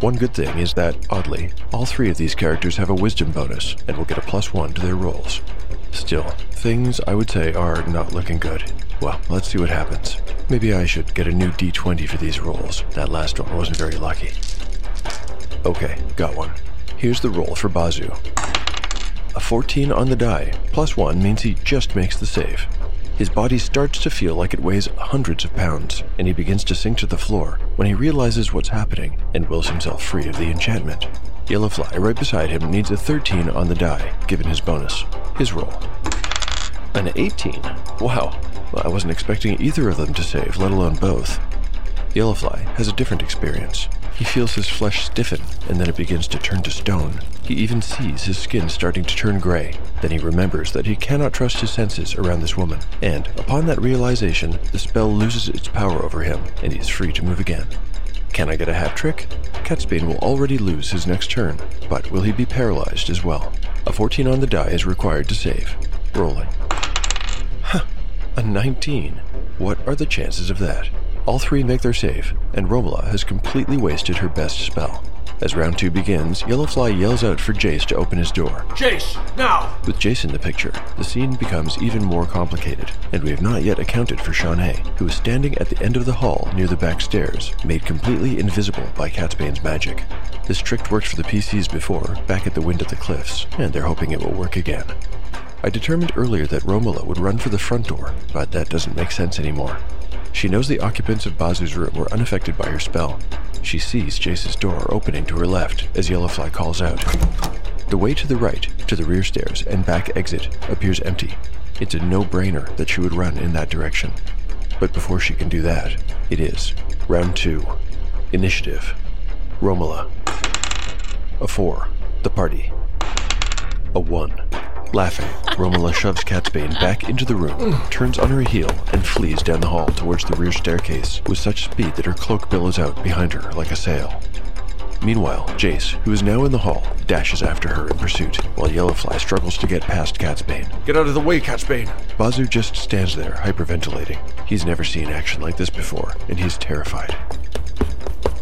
One 0.01 0.15
good 0.15 0.33
thing 0.33 0.57
is 0.57 0.73
that, 0.75 0.95
oddly, 1.09 1.51
all 1.73 1.85
three 1.85 2.09
of 2.09 2.15
these 2.15 2.33
characters 2.33 2.77
have 2.77 2.89
a 2.89 2.95
wisdom 2.95 3.31
bonus 3.31 3.75
and 3.85 3.97
will 3.97 4.05
get 4.05 4.17
a 4.17 4.21
plus 4.21 4.53
one 4.53 4.71
to 4.73 4.81
their 4.81 4.95
rolls. 4.95 5.41
Still, 5.91 6.23
things 6.51 7.01
I 7.05 7.15
would 7.15 7.29
say 7.29 7.53
are 7.53 7.85
not 7.85 8.13
looking 8.13 8.37
good. 8.37 8.71
Well, 9.01 9.19
let's 9.29 9.49
see 9.49 9.57
what 9.57 9.69
happens. 9.69 10.15
Maybe 10.49 10.73
I 10.73 10.85
should 10.85 11.13
get 11.13 11.27
a 11.27 11.33
new 11.33 11.49
d20 11.49 12.07
for 12.07 12.15
these 12.15 12.39
rolls. 12.39 12.85
That 12.91 13.09
last 13.09 13.41
one 13.41 13.53
wasn't 13.57 13.75
very 13.75 13.97
lucky. 13.97 14.31
Okay, 15.65 16.01
got 16.15 16.33
one. 16.33 16.51
Here's 16.95 17.19
the 17.19 17.29
roll 17.29 17.53
for 17.55 17.67
Bazu. 17.67 18.09
A 19.35 19.39
14 19.41 19.91
on 19.91 20.09
the 20.09 20.15
die, 20.15 20.53
plus 20.71 20.95
1 20.95 21.21
means 21.21 21.41
he 21.41 21.55
just 21.55 21.97
makes 21.97 22.17
the 22.17 22.25
save. 22.25 22.65
His 23.19 23.29
body 23.29 23.57
starts 23.57 23.99
to 24.03 24.09
feel 24.09 24.35
like 24.35 24.53
it 24.53 24.61
weighs 24.61 24.87
hundreds 24.97 25.43
of 25.43 25.53
pounds, 25.53 26.05
and 26.17 26.25
he 26.25 26.31
begins 26.31 26.63
to 26.63 26.73
sink 26.73 26.99
to 26.99 27.05
the 27.05 27.17
floor 27.17 27.59
when 27.75 27.85
he 27.85 27.93
realizes 27.93 28.53
what's 28.53 28.69
happening 28.69 29.21
and 29.33 29.45
wills 29.49 29.67
himself 29.67 30.01
free 30.01 30.29
of 30.29 30.37
the 30.37 30.49
enchantment. 30.49 31.01
Yellowfly, 31.47 31.99
right 31.99 32.17
beside 32.17 32.49
him, 32.49 32.71
needs 32.71 32.91
a 32.91 32.95
13 32.95 33.49
on 33.49 33.67
the 33.67 33.75
die, 33.75 34.17
given 34.27 34.47
his 34.47 34.61
bonus. 34.61 35.03
His 35.37 35.51
roll. 35.51 35.83
An 36.93 37.11
18. 37.13 37.61
Wow. 37.99 38.39
Well, 38.71 38.83
I 38.85 38.87
wasn't 38.87 39.11
expecting 39.11 39.61
either 39.61 39.89
of 39.89 39.97
them 39.97 40.13
to 40.13 40.23
save, 40.23 40.55
let 40.55 40.71
alone 40.71 40.95
both. 40.95 41.41
Yellowfly 42.13 42.61
has 42.77 42.87
a 42.87 42.93
different 42.93 43.21
experience. 43.21 43.89
He 44.19 44.25
feels 44.25 44.55
his 44.55 44.67
flesh 44.67 45.05
stiffen, 45.05 45.39
and 45.69 45.79
then 45.79 45.87
it 45.87 45.95
begins 45.95 46.27
to 46.27 46.37
turn 46.37 46.61
to 46.63 46.71
stone. 46.71 47.21
He 47.45 47.53
even 47.53 47.81
sees 47.81 48.25
his 48.25 48.37
skin 48.37 48.67
starting 48.67 49.05
to 49.05 49.15
turn 49.15 49.39
gray. 49.39 49.75
Then 50.01 50.11
he 50.11 50.19
remembers 50.19 50.73
that 50.73 50.85
he 50.85 50.97
cannot 50.97 51.31
trust 51.31 51.61
his 51.61 51.71
senses 51.71 52.15
around 52.15 52.41
this 52.41 52.57
woman, 52.57 52.81
and 53.01 53.27
upon 53.37 53.65
that 53.67 53.81
realization, 53.81 54.59
the 54.73 54.77
spell 54.77 55.09
loses 55.09 55.47
its 55.47 55.69
power 55.69 56.03
over 56.03 56.21
him, 56.21 56.43
and 56.61 56.73
he 56.73 56.79
is 56.79 56.89
free 56.89 57.13
to 57.13 57.23
move 57.23 57.39
again. 57.39 57.65
Can 58.33 58.49
I 58.49 58.57
get 58.57 58.67
a 58.67 58.73
hat 58.73 58.97
trick? 58.97 59.27
Catsbane 59.63 60.05
will 60.05 60.17
already 60.17 60.57
lose 60.57 60.91
his 60.91 61.07
next 61.07 61.31
turn, 61.31 61.57
but 61.89 62.11
will 62.11 62.23
he 62.23 62.33
be 62.33 62.45
paralyzed 62.45 63.09
as 63.09 63.23
well? 63.23 63.53
A 63.87 63.93
14 63.93 64.27
on 64.27 64.41
the 64.41 64.47
die 64.47 64.67
is 64.67 64.85
required 64.85 65.29
to 65.29 65.33
save. 65.33 65.77
Rolling. 66.13 66.49
Huh, 67.61 67.85
a 68.35 68.43
19. 68.43 69.21
What 69.59 69.79
are 69.87 69.95
the 69.95 70.05
chances 70.05 70.49
of 70.49 70.59
that? 70.59 70.89
All 71.25 71.39
three 71.39 71.63
make 71.63 71.81
their 71.81 71.93
save, 71.93 72.33
and 72.53 72.69
Romola 72.69 73.05
has 73.05 73.23
completely 73.23 73.77
wasted 73.77 74.17
her 74.17 74.29
best 74.29 74.59
spell. 74.59 75.03
As 75.41 75.55
round 75.55 75.77
two 75.77 75.89
begins, 75.89 76.41
Yellowfly 76.43 76.99
yells 76.99 77.23
out 77.23 77.39
for 77.39 77.53
Jace 77.53 77.85
to 77.85 77.95
open 77.95 78.17
his 78.17 78.31
door. 78.31 78.65
Jace, 78.71 79.15
now! 79.37 79.73
With 79.87 79.97
Jace 79.97 80.25
in 80.25 80.33
the 80.33 80.39
picture, 80.39 80.73
the 80.97 81.03
scene 81.05 81.35
becomes 81.37 81.81
even 81.81 82.03
more 82.03 82.25
complicated, 82.25 82.91
and 83.13 83.23
we 83.23 83.29
have 83.29 83.41
not 83.41 83.63
yet 83.63 83.79
accounted 83.79 84.19
for 84.19 84.33
Shawnee, 84.33 84.83
who 84.97 85.07
is 85.07 85.15
standing 85.15 85.57
at 85.57 85.69
the 85.69 85.81
end 85.81 85.95
of 85.95 86.05
the 86.05 86.11
hall 86.11 86.49
near 86.55 86.67
the 86.67 86.75
back 86.75 86.99
stairs, 86.99 87.53
made 87.63 87.85
completely 87.85 88.37
invisible 88.37 88.83
by 88.97 89.07
Catsbane's 89.07 89.63
magic. 89.63 90.03
This 90.45 90.59
trick 90.59 90.91
worked 90.91 91.07
for 91.07 91.15
the 91.15 91.23
PCs 91.23 91.71
before, 91.71 92.17
back 92.27 92.45
at 92.45 92.53
the 92.53 92.61
Wind 92.61 92.81
at 92.81 92.89
the 92.89 92.97
Cliffs, 92.97 93.45
and 93.57 93.71
they're 93.71 93.83
hoping 93.83 94.11
it 94.11 94.19
will 94.19 94.33
work 94.33 94.57
again. 94.57 94.85
I 95.63 95.69
determined 95.69 96.11
earlier 96.17 96.47
that 96.47 96.63
Romola 96.63 97.05
would 97.05 97.17
run 97.17 97.37
for 97.37 97.49
the 97.49 97.57
front 97.57 97.87
door, 97.87 98.13
but 98.33 98.51
that 98.51 98.69
doesn't 98.69 98.97
make 98.97 99.11
sense 99.11 99.39
anymore. 99.39 99.77
She 100.31 100.47
knows 100.47 100.67
the 100.67 100.79
occupants 100.79 101.25
of 101.25 101.37
Bazu's 101.37 101.75
room 101.75 101.93
were 101.95 102.11
unaffected 102.13 102.57
by 102.57 102.69
her 102.69 102.79
spell. 102.79 103.19
She 103.61 103.79
sees 103.79 104.17
Jace's 104.17 104.55
door 104.55 104.85
opening 104.93 105.25
to 105.25 105.37
her 105.37 105.47
left 105.47 105.87
as 105.95 106.09
Yellowfly 106.09 106.51
calls 106.51 106.81
out. 106.81 107.03
The 107.89 107.97
way 107.97 108.13
to 108.13 108.27
the 108.27 108.37
right, 108.37 108.61
to 108.87 108.95
the 108.95 109.03
rear 109.03 109.23
stairs 109.23 109.63
and 109.63 109.85
back 109.85 110.15
exit, 110.15 110.55
appears 110.69 110.99
empty. 111.01 111.35
It's 111.79 111.95
a 111.95 111.99
no 111.99 112.23
brainer 112.23 112.75
that 112.77 112.89
she 112.89 113.01
would 113.01 113.13
run 113.13 113.37
in 113.37 113.53
that 113.53 113.69
direction. 113.69 114.11
But 114.79 114.93
before 114.93 115.19
she 115.19 115.33
can 115.33 115.49
do 115.49 115.61
that, 115.63 116.01
it 116.29 116.39
is 116.39 116.73
round 117.07 117.35
two. 117.35 117.65
Initiative. 118.31 118.93
Romola. 119.61 120.09
A 121.41 121.47
four. 121.47 121.87
The 122.23 122.29
party. 122.29 122.71
A 123.95 123.99
one. 123.99 124.48
Laughing, 124.93 125.27
Romola 125.55 125.93
shoves 125.93 126.23
Catsbane 126.23 126.73
back 126.79 127.07
into 127.09 127.23
the 127.23 127.35
room, 127.35 127.79
turns 127.91 128.17
on 128.17 128.29
her 128.31 128.41
heel, 128.41 128.71
and 128.91 129.05
flees 129.05 129.43
down 129.43 129.61
the 129.61 129.67
hall 129.67 129.85
towards 129.85 130.25
the 130.25 130.35
rear 130.35 130.51
staircase 130.51 131.21
with 131.27 131.37
such 131.37 131.65
speed 131.65 131.95
that 131.95 132.05
her 132.05 132.13
cloak 132.13 132.49
billows 132.49 132.79
out 132.79 133.01
behind 133.03 133.31
her 133.33 133.51
like 133.51 133.69
a 133.69 133.75
sail. 133.75 134.19
Meanwhile, 135.03 135.45
Jace, 135.49 135.91
who 136.03 136.11
is 136.11 136.23
now 136.23 136.43
in 136.43 136.51
the 136.51 136.57
hall, 136.57 136.85
dashes 137.05 137.43
after 137.43 137.69
her 137.69 137.87
in 137.87 137.97
pursuit, 137.99 138.37
while 138.57 138.69
Yellowfly 138.69 139.19
struggles 139.19 139.57
to 139.59 139.67
get 139.67 139.83
past 139.83 140.17
Catsbane. 140.17 140.67
Get 140.85 140.97
out 140.97 141.07
of 141.07 141.13
the 141.13 141.19
way, 141.19 141.39
Catsbane! 141.39 141.87
Bazu 142.17 142.49
just 142.49 142.75
stands 142.75 143.15
there, 143.15 143.33
hyperventilating. 143.33 144.19
He's 144.47 144.65
never 144.65 144.83
seen 144.83 145.07
action 145.09 145.41
like 145.41 145.55
this 145.55 145.69
before, 145.69 146.15
and 146.27 146.39
he's 146.39 146.57
terrified. 146.57 147.15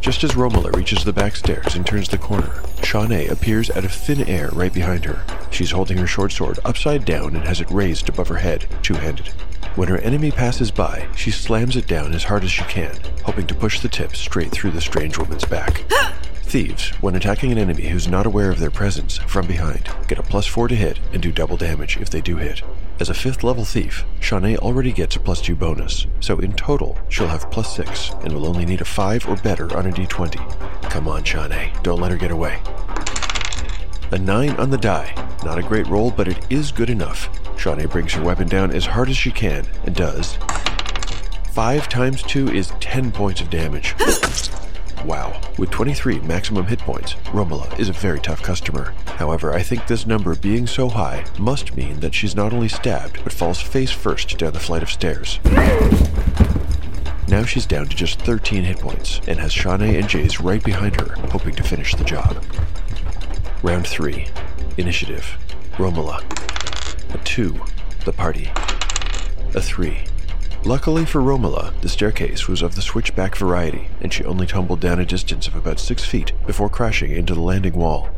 Just 0.08 0.24
as 0.24 0.38
Romola 0.38 0.72
reaches 0.72 1.04
the 1.04 1.12
back 1.12 1.36
stairs 1.36 1.76
and 1.76 1.86
turns 1.86 2.08
the 2.08 2.18
corner, 2.18 2.64
Shawnee 2.82 3.28
appears 3.28 3.70
out 3.70 3.84
of 3.84 3.92
thin 3.92 4.24
air 4.24 4.50
right 4.54 4.74
behind 4.74 5.04
her. 5.04 5.22
She's 5.52 5.72
holding 5.72 5.98
her 5.98 6.08
short 6.08 6.32
sword 6.32 6.60
upside 6.64 7.04
down 7.04 7.36
and 7.36 7.46
has 7.46 7.60
it 7.60 7.70
raised 7.70 8.08
above 8.08 8.30
her 8.30 8.38
head, 8.38 8.68
two-handed. 8.82 9.28
When 9.76 9.90
her 9.90 9.98
enemy 9.98 10.32
passes 10.32 10.72
by, 10.72 11.10
she 11.14 11.30
slams 11.30 11.76
it 11.76 11.88
down 11.88 12.14
as 12.14 12.24
hard 12.24 12.46
as 12.46 12.52
she 12.52 12.64
can, 12.64 12.98
hoping 13.26 13.48
to 13.48 13.54
push 13.54 13.82
the 13.82 13.90
tip 13.90 14.16
straight 14.16 14.52
through 14.52 14.72
the 14.72 14.80
strange 14.80 15.18
woman's 15.18 15.44
back. 15.44 15.84
Thieves, 16.44 16.92
when 17.02 17.16
attacking 17.16 17.52
an 17.52 17.58
enemy 17.58 17.90
who's 17.90 18.08
not 18.08 18.26
aware 18.26 18.50
of 18.50 18.60
their 18.60 18.72
presence 18.72 19.18
from 19.18 19.46
behind, 19.46 19.90
get 20.08 20.20
a 20.20 20.24
plus 20.24 20.46
4 20.48 20.70
to 20.70 20.76
hit 20.76 21.02
and 21.12 21.22
do 21.22 21.34
double 21.34 21.58
damage 21.58 21.98
if 21.98 22.10
they 22.10 22.22
do 22.22 22.38
hit. 22.38 22.62
As 23.00 23.12
a 23.12 23.14
5th 23.14 23.44
level 23.44 23.64
thief, 23.64 24.04
Shawnee 24.22 24.58
already 24.58 24.92
gets 24.92 25.16
a 25.16 25.20
plus 25.20 25.40
2 25.42 25.56
bonus, 25.56 26.08
so 26.20 26.40
in 26.40 26.54
total, 26.54 26.98
she'll 27.10 27.28
have 27.28 27.52
plus 27.52 27.76
6 27.76 28.10
and 28.24 28.34
will 28.34 28.48
only 28.48 28.66
need 28.66 28.82
a 28.82 28.86
5 28.86 29.30
or 29.30 29.36
better 29.36 29.66
on 29.78 29.86
a 29.86 29.92
d20. 29.92 30.90
Come 30.90 31.08
on, 31.08 31.24
Shawnee, 31.24 31.72
don't 31.84 32.02
let 32.02 32.10
her 32.10 32.18
get 32.18 32.32
away. 32.32 32.60
A 34.12 34.18
9 34.18 34.50
on 34.52 34.72
the 34.72 34.80
die. 34.80 35.14
Not 35.46 35.60
a 35.60 35.64
great 35.64 35.86
roll, 35.86 36.10
but 36.10 36.28
it 36.28 36.44
is 36.50 36.72
good 36.72 36.90
enough. 36.90 37.30
Shawnee 37.60 37.86
brings 37.86 38.14
her 38.14 38.24
weapon 38.24 38.48
down 38.48 38.72
as 38.72 38.88
hard 38.88 39.10
as 39.10 39.18
she 39.18 39.30
can 39.30 39.68
and 39.86 39.94
does. 39.94 40.40
5 41.52 41.88
times 41.90 42.24
2 42.24 42.50
is 42.50 42.72
10 42.80 43.12
points 43.12 43.42
of 43.42 43.52
damage. 43.52 43.94
Wow. 45.08 45.40
With 45.58 45.72
23 45.72 46.20
maximum 46.20 46.66
hit 46.66 46.80
points, 46.80 47.16
Romola 47.32 47.80
is 47.80 47.88
a 47.88 47.94
very 47.94 48.20
tough 48.20 48.44
customer. 48.44 48.94
However, 49.06 49.54
I 49.54 49.64
think 49.64 49.88
this 49.88 50.06
number 50.06 50.36
being 50.36 50.68
so 50.68 50.90
high 50.90 51.24
must 51.40 51.78
mean 51.78 52.02
that 52.02 52.14
she's 52.14 52.36
not 52.36 52.52
only 52.52 52.68
stabbed, 52.68 53.24
but 53.24 53.32
falls 53.32 53.62
face 53.62 53.90
first 53.90 54.38
down 54.38 54.52
the 54.52 54.60
flight 54.60 54.84
of 54.84 54.90
stairs. 54.90 55.40
Now 57.30 57.46
she's 57.46 57.66
down 57.66 57.88
to 57.88 57.96
just 57.96 58.20
13 58.20 58.66
hit 58.66 58.80
points, 58.80 59.22
and 59.30 59.40
has 59.40 59.54
Shawnee 59.54 59.96
and 59.96 60.10
Jace 60.10 60.44
right 60.44 60.62
behind 60.62 61.00
her, 61.00 61.16
hoping 61.30 61.56
to 61.56 61.64
finish 61.64 61.96
the 61.96 62.04
job. 62.04 62.44
Round 63.64 63.88
3. 63.88 64.28
Initiative. 64.76 65.38
Romola. 65.78 66.22
A 67.14 67.18
2. 67.20 67.58
The 68.04 68.12
party. 68.12 68.52
A 69.56 69.62
3. 69.62 70.07
Luckily 70.68 71.06
for 71.06 71.22
Romola, 71.22 71.74
the 71.80 71.88
staircase 71.88 72.50
was 72.50 72.62
of 72.62 72.76
the 72.76 72.82
switchback 72.82 73.38
variety, 73.38 73.88
and 74.02 74.12
she 74.12 74.26
only 74.26 74.46
tumbled 74.46 74.82
down 74.82 75.00
a 75.00 75.06
distance 75.06 75.48
of 75.48 75.56
about 75.56 75.80
six 75.80 76.04
feet 76.04 76.34
before 76.46 76.68
crashing 76.68 77.10
into 77.12 77.34
the 77.34 77.40
landing 77.40 77.72
wall. 77.72 78.10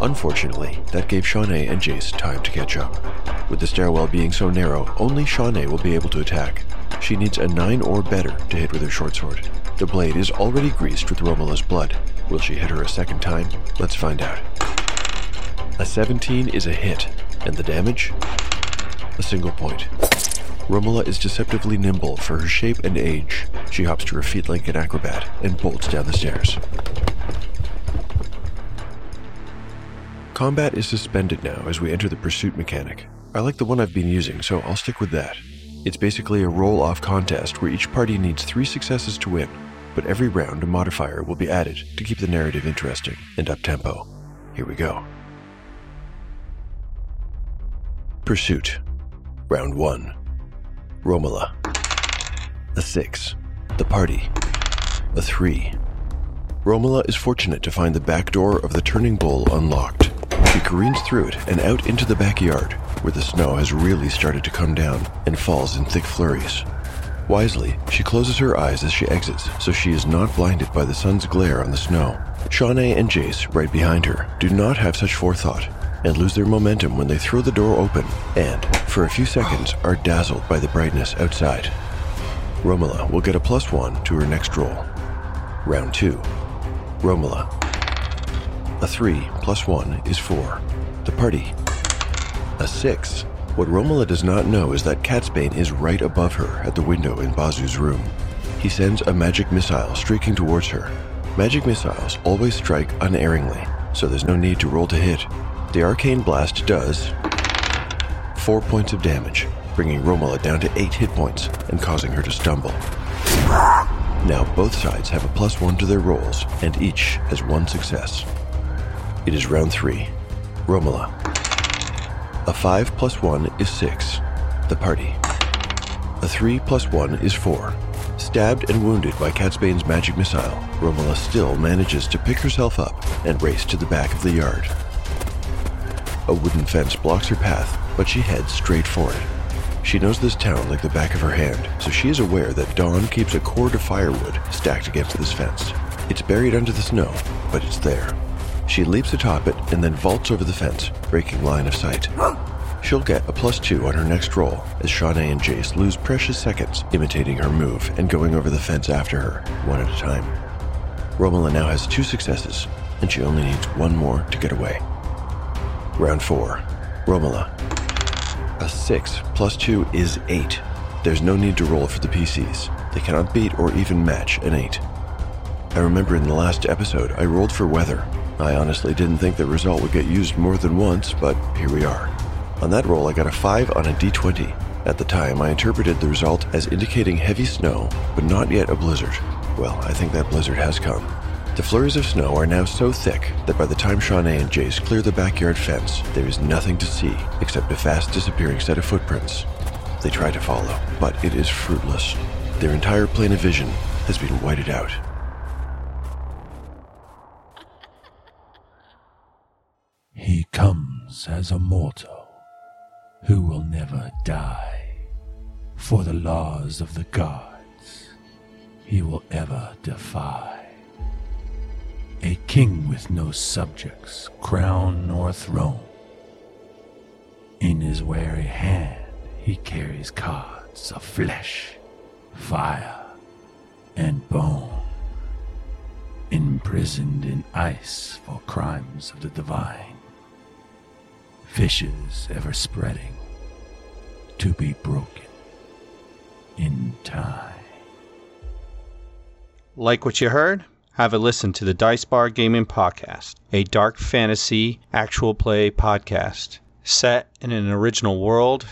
Unfortunately, 0.00 0.80
that 0.90 1.06
gave 1.06 1.24
Shawnee 1.24 1.68
and 1.68 1.80
Jace 1.80 2.10
time 2.10 2.42
to 2.42 2.50
catch 2.50 2.76
up. 2.76 3.48
With 3.48 3.60
the 3.60 3.68
stairwell 3.68 4.08
being 4.08 4.32
so 4.32 4.50
narrow, 4.50 4.92
only 4.98 5.24
Shawnee 5.24 5.68
will 5.68 5.78
be 5.78 5.94
able 5.94 6.08
to 6.08 6.18
attack. 6.18 6.64
She 7.00 7.14
needs 7.14 7.38
a 7.38 7.46
9 7.46 7.82
or 7.82 8.02
better 8.02 8.36
to 8.36 8.56
hit 8.56 8.72
with 8.72 8.82
her 8.82 8.90
short 8.90 9.14
sword. 9.14 9.48
The 9.78 9.86
blade 9.86 10.16
is 10.16 10.32
already 10.32 10.70
greased 10.70 11.08
with 11.08 11.22
Romola's 11.22 11.62
blood. 11.62 11.96
Will 12.28 12.40
she 12.40 12.56
hit 12.56 12.70
her 12.70 12.82
a 12.82 12.88
second 12.88 13.22
time? 13.22 13.46
Let's 13.78 13.94
find 13.94 14.22
out. 14.22 14.40
A 15.78 15.86
17 15.86 16.48
is 16.48 16.66
a 16.66 16.72
hit, 16.72 17.06
and 17.46 17.54
the 17.54 17.62
damage? 17.62 18.12
A 19.18 19.22
single 19.22 19.52
point. 19.52 19.86
Romola 20.68 21.06
is 21.06 21.18
deceptively 21.18 21.76
nimble 21.76 22.16
for 22.16 22.38
her 22.38 22.46
shape 22.46 22.78
and 22.84 22.96
age. 22.96 23.46
She 23.70 23.84
hops 23.84 24.04
to 24.06 24.16
her 24.16 24.22
feet 24.22 24.48
like 24.48 24.68
an 24.68 24.76
acrobat 24.76 25.28
and 25.42 25.60
bolts 25.60 25.88
down 25.88 26.06
the 26.06 26.12
stairs. 26.12 26.58
Combat 30.34 30.74
is 30.74 30.86
suspended 30.86 31.44
now 31.44 31.64
as 31.68 31.80
we 31.80 31.92
enter 31.92 32.08
the 32.08 32.16
pursuit 32.16 32.56
mechanic. 32.56 33.06
I 33.34 33.40
like 33.40 33.56
the 33.56 33.64
one 33.64 33.80
I've 33.80 33.94
been 33.94 34.08
using, 34.08 34.42
so 34.42 34.60
I'll 34.60 34.76
stick 34.76 35.00
with 35.00 35.10
that. 35.10 35.36
It's 35.84 35.96
basically 35.96 36.42
a 36.42 36.48
roll 36.48 36.82
off 36.82 37.00
contest 37.00 37.60
where 37.60 37.70
each 37.70 37.92
party 37.92 38.16
needs 38.16 38.44
three 38.44 38.64
successes 38.64 39.18
to 39.18 39.30
win, 39.30 39.48
but 39.94 40.06
every 40.06 40.28
round 40.28 40.62
a 40.62 40.66
modifier 40.66 41.22
will 41.22 41.34
be 41.34 41.50
added 41.50 41.82
to 41.96 42.04
keep 42.04 42.18
the 42.18 42.26
narrative 42.26 42.66
interesting 42.66 43.16
and 43.36 43.50
up 43.50 43.60
tempo. 43.62 44.06
Here 44.54 44.64
we 44.64 44.74
go. 44.74 45.04
Pursuit. 48.24 48.78
Round 49.48 49.74
1. 49.74 50.21
Romola. 51.04 51.52
A 52.76 52.80
6. 52.80 53.34
The 53.76 53.84
party. 53.84 54.30
A 55.16 55.20
3. 55.20 55.74
Romola 56.64 57.02
is 57.08 57.16
fortunate 57.16 57.60
to 57.64 57.72
find 57.72 57.92
the 57.92 58.00
back 58.00 58.30
door 58.30 58.58
of 58.60 58.72
the 58.72 58.80
turning 58.80 59.16
bowl 59.16 59.52
unlocked. 59.52 60.12
She 60.52 60.60
careens 60.60 61.00
through 61.00 61.26
it 61.28 61.48
and 61.48 61.58
out 61.58 61.88
into 61.88 62.04
the 62.04 62.14
backyard, 62.14 62.74
where 63.02 63.10
the 63.10 63.20
snow 63.20 63.56
has 63.56 63.72
really 63.72 64.08
started 64.08 64.44
to 64.44 64.50
come 64.50 64.76
down 64.76 65.04
and 65.26 65.36
falls 65.36 65.76
in 65.76 65.84
thick 65.86 66.04
flurries. 66.04 66.62
Wisely, 67.28 67.76
she 67.90 68.04
closes 68.04 68.38
her 68.38 68.56
eyes 68.56 68.84
as 68.84 68.92
she 68.92 69.08
exits, 69.08 69.48
so 69.58 69.72
she 69.72 69.90
is 69.90 70.06
not 70.06 70.34
blinded 70.36 70.72
by 70.72 70.84
the 70.84 70.94
sun's 70.94 71.26
glare 71.26 71.64
on 71.64 71.72
the 71.72 71.76
snow. 71.76 72.16
Shawnee 72.48 72.92
and 72.92 73.10
Jace, 73.10 73.52
right 73.52 73.72
behind 73.72 74.06
her, 74.06 74.32
do 74.38 74.50
not 74.50 74.76
have 74.76 74.96
such 74.96 75.16
forethought 75.16 75.68
and 76.04 76.16
lose 76.16 76.34
their 76.34 76.46
momentum 76.46 76.96
when 76.96 77.08
they 77.08 77.18
throw 77.18 77.40
the 77.40 77.52
door 77.52 77.76
open 77.78 78.04
and, 78.36 78.64
for 78.88 79.04
a 79.04 79.10
few 79.10 79.24
seconds, 79.24 79.74
are 79.84 79.96
dazzled 79.96 80.46
by 80.48 80.58
the 80.58 80.68
brightness 80.68 81.14
outside. 81.16 81.72
Romola 82.64 83.10
will 83.10 83.20
get 83.20 83.34
a 83.34 83.40
plus 83.40 83.72
one 83.72 84.02
to 84.04 84.14
her 84.14 84.26
next 84.26 84.56
roll. 84.56 84.84
Round 85.66 85.92
two. 85.92 86.20
Romola. 87.00 87.48
A 88.82 88.86
three 88.86 89.26
plus 89.42 89.66
one 89.66 90.00
is 90.06 90.18
four. 90.18 90.60
The 91.04 91.12
party. 91.12 91.52
A 92.58 92.66
six. 92.66 93.22
What 93.56 93.68
Romola 93.68 94.06
does 94.06 94.24
not 94.24 94.46
know 94.46 94.72
is 94.72 94.82
that 94.84 95.02
Catsbane 95.02 95.56
is 95.56 95.72
right 95.72 96.00
above 96.00 96.34
her 96.34 96.62
at 96.64 96.74
the 96.74 96.82
window 96.82 97.20
in 97.20 97.32
Bazu's 97.32 97.76
room. 97.76 98.02
He 98.60 98.68
sends 98.68 99.02
a 99.02 99.12
magic 99.12 99.50
missile 99.50 99.94
streaking 99.94 100.34
towards 100.34 100.68
her. 100.68 100.90
Magic 101.36 101.66
missiles 101.66 102.18
always 102.24 102.54
strike 102.54 102.90
unerringly, 103.00 103.62
so 103.92 104.06
there's 104.06 104.24
no 104.24 104.36
need 104.36 104.60
to 104.60 104.68
roll 104.68 104.86
to 104.86 104.96
hit. 104.96 105.26
The 105.72 105.82
arcane 105.82 106.20
blast 106.20 106.66
does 106.66 107.12
4 108.36 108.60
points 108.60 108.92
of 108.92 109.00
damage, 109.00 109.48
bringing 109.74 110.02
Romola 110.02 110.36
down 110.42 110.60
to 110.60 110.78
8 110.78 110.92
hit 110.92 111.08
points 111.10 111.48
and 111.70 111.80
causing 111.80 112.12
her 112.12 112.20
to 112.20 112.30
stumble. 112.30 112.72
Now 114.28 114.52
both 114.54 114.74
sides 114.74 115.08
have 115.08 115.24
a 115.24 115.28
plus 115.28 115.62
1 115.62 115.78
to 115.78 115.86
their 115.86 116.00
rolls, 116.00 116.44
and 116.60 116.76
each 116.82 117.16
has 117.30 117.42
one 117.42 117.66
success. 117.66 118.26
It 119.24 119.32
is 119.32 119.46
round 119.46 119.72
3. 119.72 120.06
Romola. 120.66 121.10
A 122.46 122.52
5 122.52 122.94
plus 122.98 123.22
1 123.22 123.50
is 123.58 123.70
6. 123.70 124.18
The 124.68 124.76
party. 124.76 125.14
A 126.20 126.28
3 126.28 126.60
plus 126.60 126.86
1 126.92 127.14
is 127.20 127.32
4. 127.32 127.72
Stabbed 128.18 128.68
and 128.68 128.84
wounded 128.84 129.18
by 129.18 129.30
Catsbane's 129.30 129.86
magic 129.86 130.18
missile, 130.18 130.58
Romola 130.82 131.16
still 131.16 131.56
manages 131.56 132.06
to 132.08 132.18
pick 132.18 132.38
herself 132.38 132.78
up 132.78 132.94
and 133.24 133.42
race 133.42 133.64
to 133.64 133.78
the 133.78 133.86
back 133.86 134.12
of 134.12 134.22
the 134.22 134.32
yard. 134.32 134.68
A 136.28 136.34
wooden 136.34 136.64
fence 136.64 136.94
blocks 136.94 137.26
her 137.28 137.36
path, 137.36 137.76
but 137.96 138.08
she 138.08 138.20
heads 138.20 138.52
straight 138.52 138.86
for 138.86 139.12
it. 139.12 139.22
She 139.82 139.98
knows 139.98 140.20
this 140.20 140.36
town 140.36 140.68
like 140.68 140.80
the 140.80 140.88
back 140.90 141.14
of 141.14 141.20
her 141.20 141.32
hand, 141.32 141.68
so 141.82 141.90
she 141.90 142.08
is 142.08 142.20
aware 142.20 142.52
that 142.52 142.76
Dawn 142.76 143.08
keeps 143.08 143.34
a 143.34 143.40
cord 143.40 143.74
of 143.74 143.82
firewood 143.82 144.40
stacked 144.52 144.86
against 144.86 145.16
this 145.16 145.32
fence. 145.32 145.72
It's 146.08 146.22
buried 146.22 146.54
under 146.54 146.70
the 146.70 146.80
snow, 146.80 147.12
but 147.50 147.64
it's 147.64 147.78
there. 147.78 148.16
She 148.68 148.84
leaps 148.84 149.12
atop 149.12 149.48
it 149.48 149.56
and 149.72 149.82
then 149.82 149.94
vaults 149.94 150.30
over 150.30 150.44
the 150.44 150.52
fence, 150.52 150.90
breaking 151.10 151.42
line 151.42 151.66
of 151.66 151.74
sight. 151.74 152.08
She'll 152.84 153.00
get 153.00 153.28
a 153.28 153.32
plus 153.32 153.58
two 153.58 153.86
on 153.86 153.94
her 153.94 154.04
next 154.04 154.36
roll 154.36 154.62
as 154.80 154.90
Shawnee 154.90 155.30
and 155.30 155.40
Jace 155.40 155.74
lose 155.74 155.96
precious 155.96 156.38
seconds 156.38 156.84
imitating 156.92 157.38
her 157.38 157.50
move 157.50 157.90
and 157.98 158.08
going 158.08 158.36
over 158.36 158.48
the 158.48 158.58
fence 158.58 158.88
after 158.88 159.20
her, 159.20 159.40
one 159.66 159.80
at 159.80 159.92
a 159.92 160.00
time. 160.00 160.24
Romola 161.18 161.52
now 161.52 161.66
has 161.66 161.86
two 161.88 162.04
successes, 162.04 162.68
and 163.00 163.10
she 163.10 163.22
only 163.22 163.42
needs 163.42 163.66
one 163.76 163.96
more 163.96 164.22
to 164.30 164.38
get 164.38 164.52
away. 164.52 164.80
Round 165.98 166.22
four. 166.22 166.62
Romola. 167.06 167.50
A 168.60 168.68
six 168.68 169.20
plus 169.34 169.56
two 169.56 169.86
is 169.92 170.18
eight. 170.28 170.60
There's 171.04 171.20
no 171.20 171.36
need 171.36 171.56
to 171.58 171.64
roll 171.64 171.86
for 171.86 171.98
the 172.00 172.08
PCs. 172.08 172.92
They 172.92 173.00
cannot 173.00 173.34
beat 173.34 173.58
or 173.58 173.72
even 173.74 174.04
match 174.04 174.38
an 174.38 174.54
eight. 174.54 174.80
I 175.72 175.80
remember 175.80 176.16
in 176.16 176.24
the 176.24 176.34
last 176.34 176.66
episode 176.66 177.12
I 177.12 177.24
rolled 177.24 177.52
for 177.52 177.66
weather. 177.66 178.06
I 178.38 178.54
honestly 178.56 178.94
didn't 178.94 179.18
think 179.18 179.36
the 179.36 179.46
result 179.46 179.82
would 179.82 179.92
get 179.92 180.06
used 180.06 180.38
more 180.38 180.56
than 180.56 180.76
once, 180.76 181.12
but 181.12 181.36
here 181.56 181.70
we 181.70 181.84
are. 181.84 182.08
On 182.62 182.70
that 182.70 182.86
roll, 182.86 183.08
I 183.08 183.12
got 183.12 183.26
a 183.26 183.32
5 183.32 183.72
on 183.76 183.86
a 183.86 183.92
d20. 183.92 184.86
At 184.86 184.98
the 184.98 185.04
time, 185.04 185.42
I 185.42 185.50
interpreted 185.50 186.00
the 186.00 186.08
result 186.08 186.46
as 186.54 186.66
indicating 186.68 187.16
heavy 187.16 187.44
snow, 187.44 187.88
but 188.14 188.24
not 188.24 188.50
yet 188.50 188.70
a 188.70 188.74
blizzard. 188.74 189.16
Well, 189.58 189.78
I 189.82 189.92
think 189.92 190.12
that 190.12 190.30
blizzard 190.30 190.56
has 190.56 190.78
come. 190.78 191.06
The 191.54 191.62
flurries 191.62 191.96
of 191.96 192.06
snow 192.06 192.34
are 192.36 192.46
now 192.46 192.64
so 192.64 192.92
thick 192.92 193.30
that 193.44 193.58
by 193.58 193.66
the 193.66 193.74
time 193.74 194.00
Shawnee 194.00 194.38
and 194.38 194.50
Jace 194.50 194.82
clear 194.82 195.02
the 195.02 195.12
backyard 195.12 195.58
fence, 195.58 196.00
there 196.14 196.26
is 196.26 196.38
nothing 196.38 196.78
to 196.78 196.86
see 196.86 197.14
except 197.42 197.70
a 197.70 197.76
fast 197.76 198.10
disappearing 198.10 198.58
set 198.58 198.78
of 198.78 198.86
footprints. 198.86 199.44
They 200.02 200.08
try 200.08 200.30
to 200.30 200.40
follow, 200.40 200.80
but 200.98 201.22
it 201.22 201.34
is 201.34 201.50
fruitless. 201.50 202.16
Their 202.58 202.70
entire 202.70 203.06
plane 203.06 203.32
of 203.32 203.40
vision 203.40 203.68
has 204.06 204.16
been 204.16 204.30
whited 204.40 204.70
out. 204.70 204.90
He 210.14 210.46
comes 210.52 211.28
as 211.28 211.50
a 211.50 211.58
mortal 211.58 212.28
who 213.26 213.42
will 213.42 213.64
never 213.64 214.10
die. 214.24 214.96
For 215.76 216.02
the 216.02 216.14
laws 216.14 216.80
of 216.80 216.94
the 216.94 217.04
gods 217.04 218.08
he 218.86 219.02
will 219.02 219.22
ever 219.30 219.76
defy. 219.82 220.61
A 222.24 222.36
king 222.46 222.88
with 222.88 223.10
no 223.10 223.32
subjects, 223.32 224.28
crown 224.40 225.08
nor 225.08 225.32
throne. 225.32 225.80
In 227.58 227.80
his 227.80 228.00
wary 228.02 228.42
hand 228.42 229.04
he 229.38 229.56
carries 229.56 230.12
cards 230.12 230.92
of 230.92 231.02
flesh, 231.02 231.72
fire, 232.34 233.06
and 233.96 234.26
bone. 234.28 234.70
Imprisoned 236.30 237.24
in 237.24 237.42
ice 237.54 238.20
for 238.24 238.40
crimes 238.46 239.10
of 239.10 239.20
the 239.20 239.28
divine 239.30 239.96
fishes 241.48 242.28
ever 242.30 242.52
spreading 242.52 243.16
to 244.38 244.52
be 244.54 244.74
broken 244.82 245.26
in 246.56 246.94
time. 247.04 247.52
Like 249.76 250.04
what 250.04 250.20
you 250.20 250.30
heard? 250.30 250.64
Have 250.96 251.14
a 251.14 251.18
listen 251.18 251.54
to 251.54 251.64
the 251.64 251.72
Dice 251.72 252.04
Bar 252.04 252.28
Gaming 252.28 252.66
Podcast, 252.66 253.36
a 253.50 253.64
dark 253.64 253.96
fantasy 253.96 254.78
actual 254.92 255.34
play 255.34 255.70
podcast 255.70 256.58
set 256.84 257.28
in 257.40 257.50
an 257.50 257.70
original 257.70 258.20
world 258.20 258.66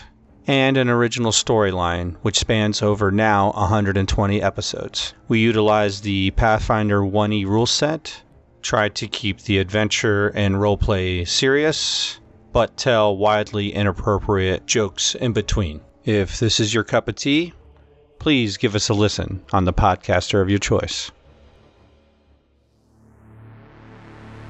and 0.45 0.77
an 0.77 0.87
original 0.87 1.31
storyline 1.31 2.17
which 2.21 2.37
spans 2.37 2.83
over 2.83 3.09
now 3.09 3.49
120 3.53 4.39
episodes. 4.39 5.15
We 5.29 5.39
utilize 5.39 6.01
the 6.01 6.29
Pathfinder 6.29 7.01
1E 7.01 7.47
rule 7.47 7.65
set, 7.65 8.21
try 8.61 8.89
to 8.89 9.07
keep 9.07 9.41
the 9.41 9.57
adventure 9.57 10.27
and 10.35 10.57
roleplay 10.57 11.27
serious, 11.27 12.19
but 12.53 12.77
tell 12.77 13.17
widely 13.17 13.73
inappropriate 13.73 14.67
jokes 14.67 15.15
in 15.15 15.33
between. 15.33 15.81
If 16.05 16.39
this 16.39 16.59
is 16.59 16.71
your 16.71 16.83
cup 16.83 17.07
of 17.07 17.15
tea, 17.15 17.53
please 18.19 18.57
give 18.57 18.75
us 18.75 18.89
a 18.89 18.93
listen 18.93 19.43
on 19.51 19.65
the 19.65 19.73
podcaster 19.73 20.39
of 20.39 20.51
your 20.51 20.59
choice. 20.59 21.09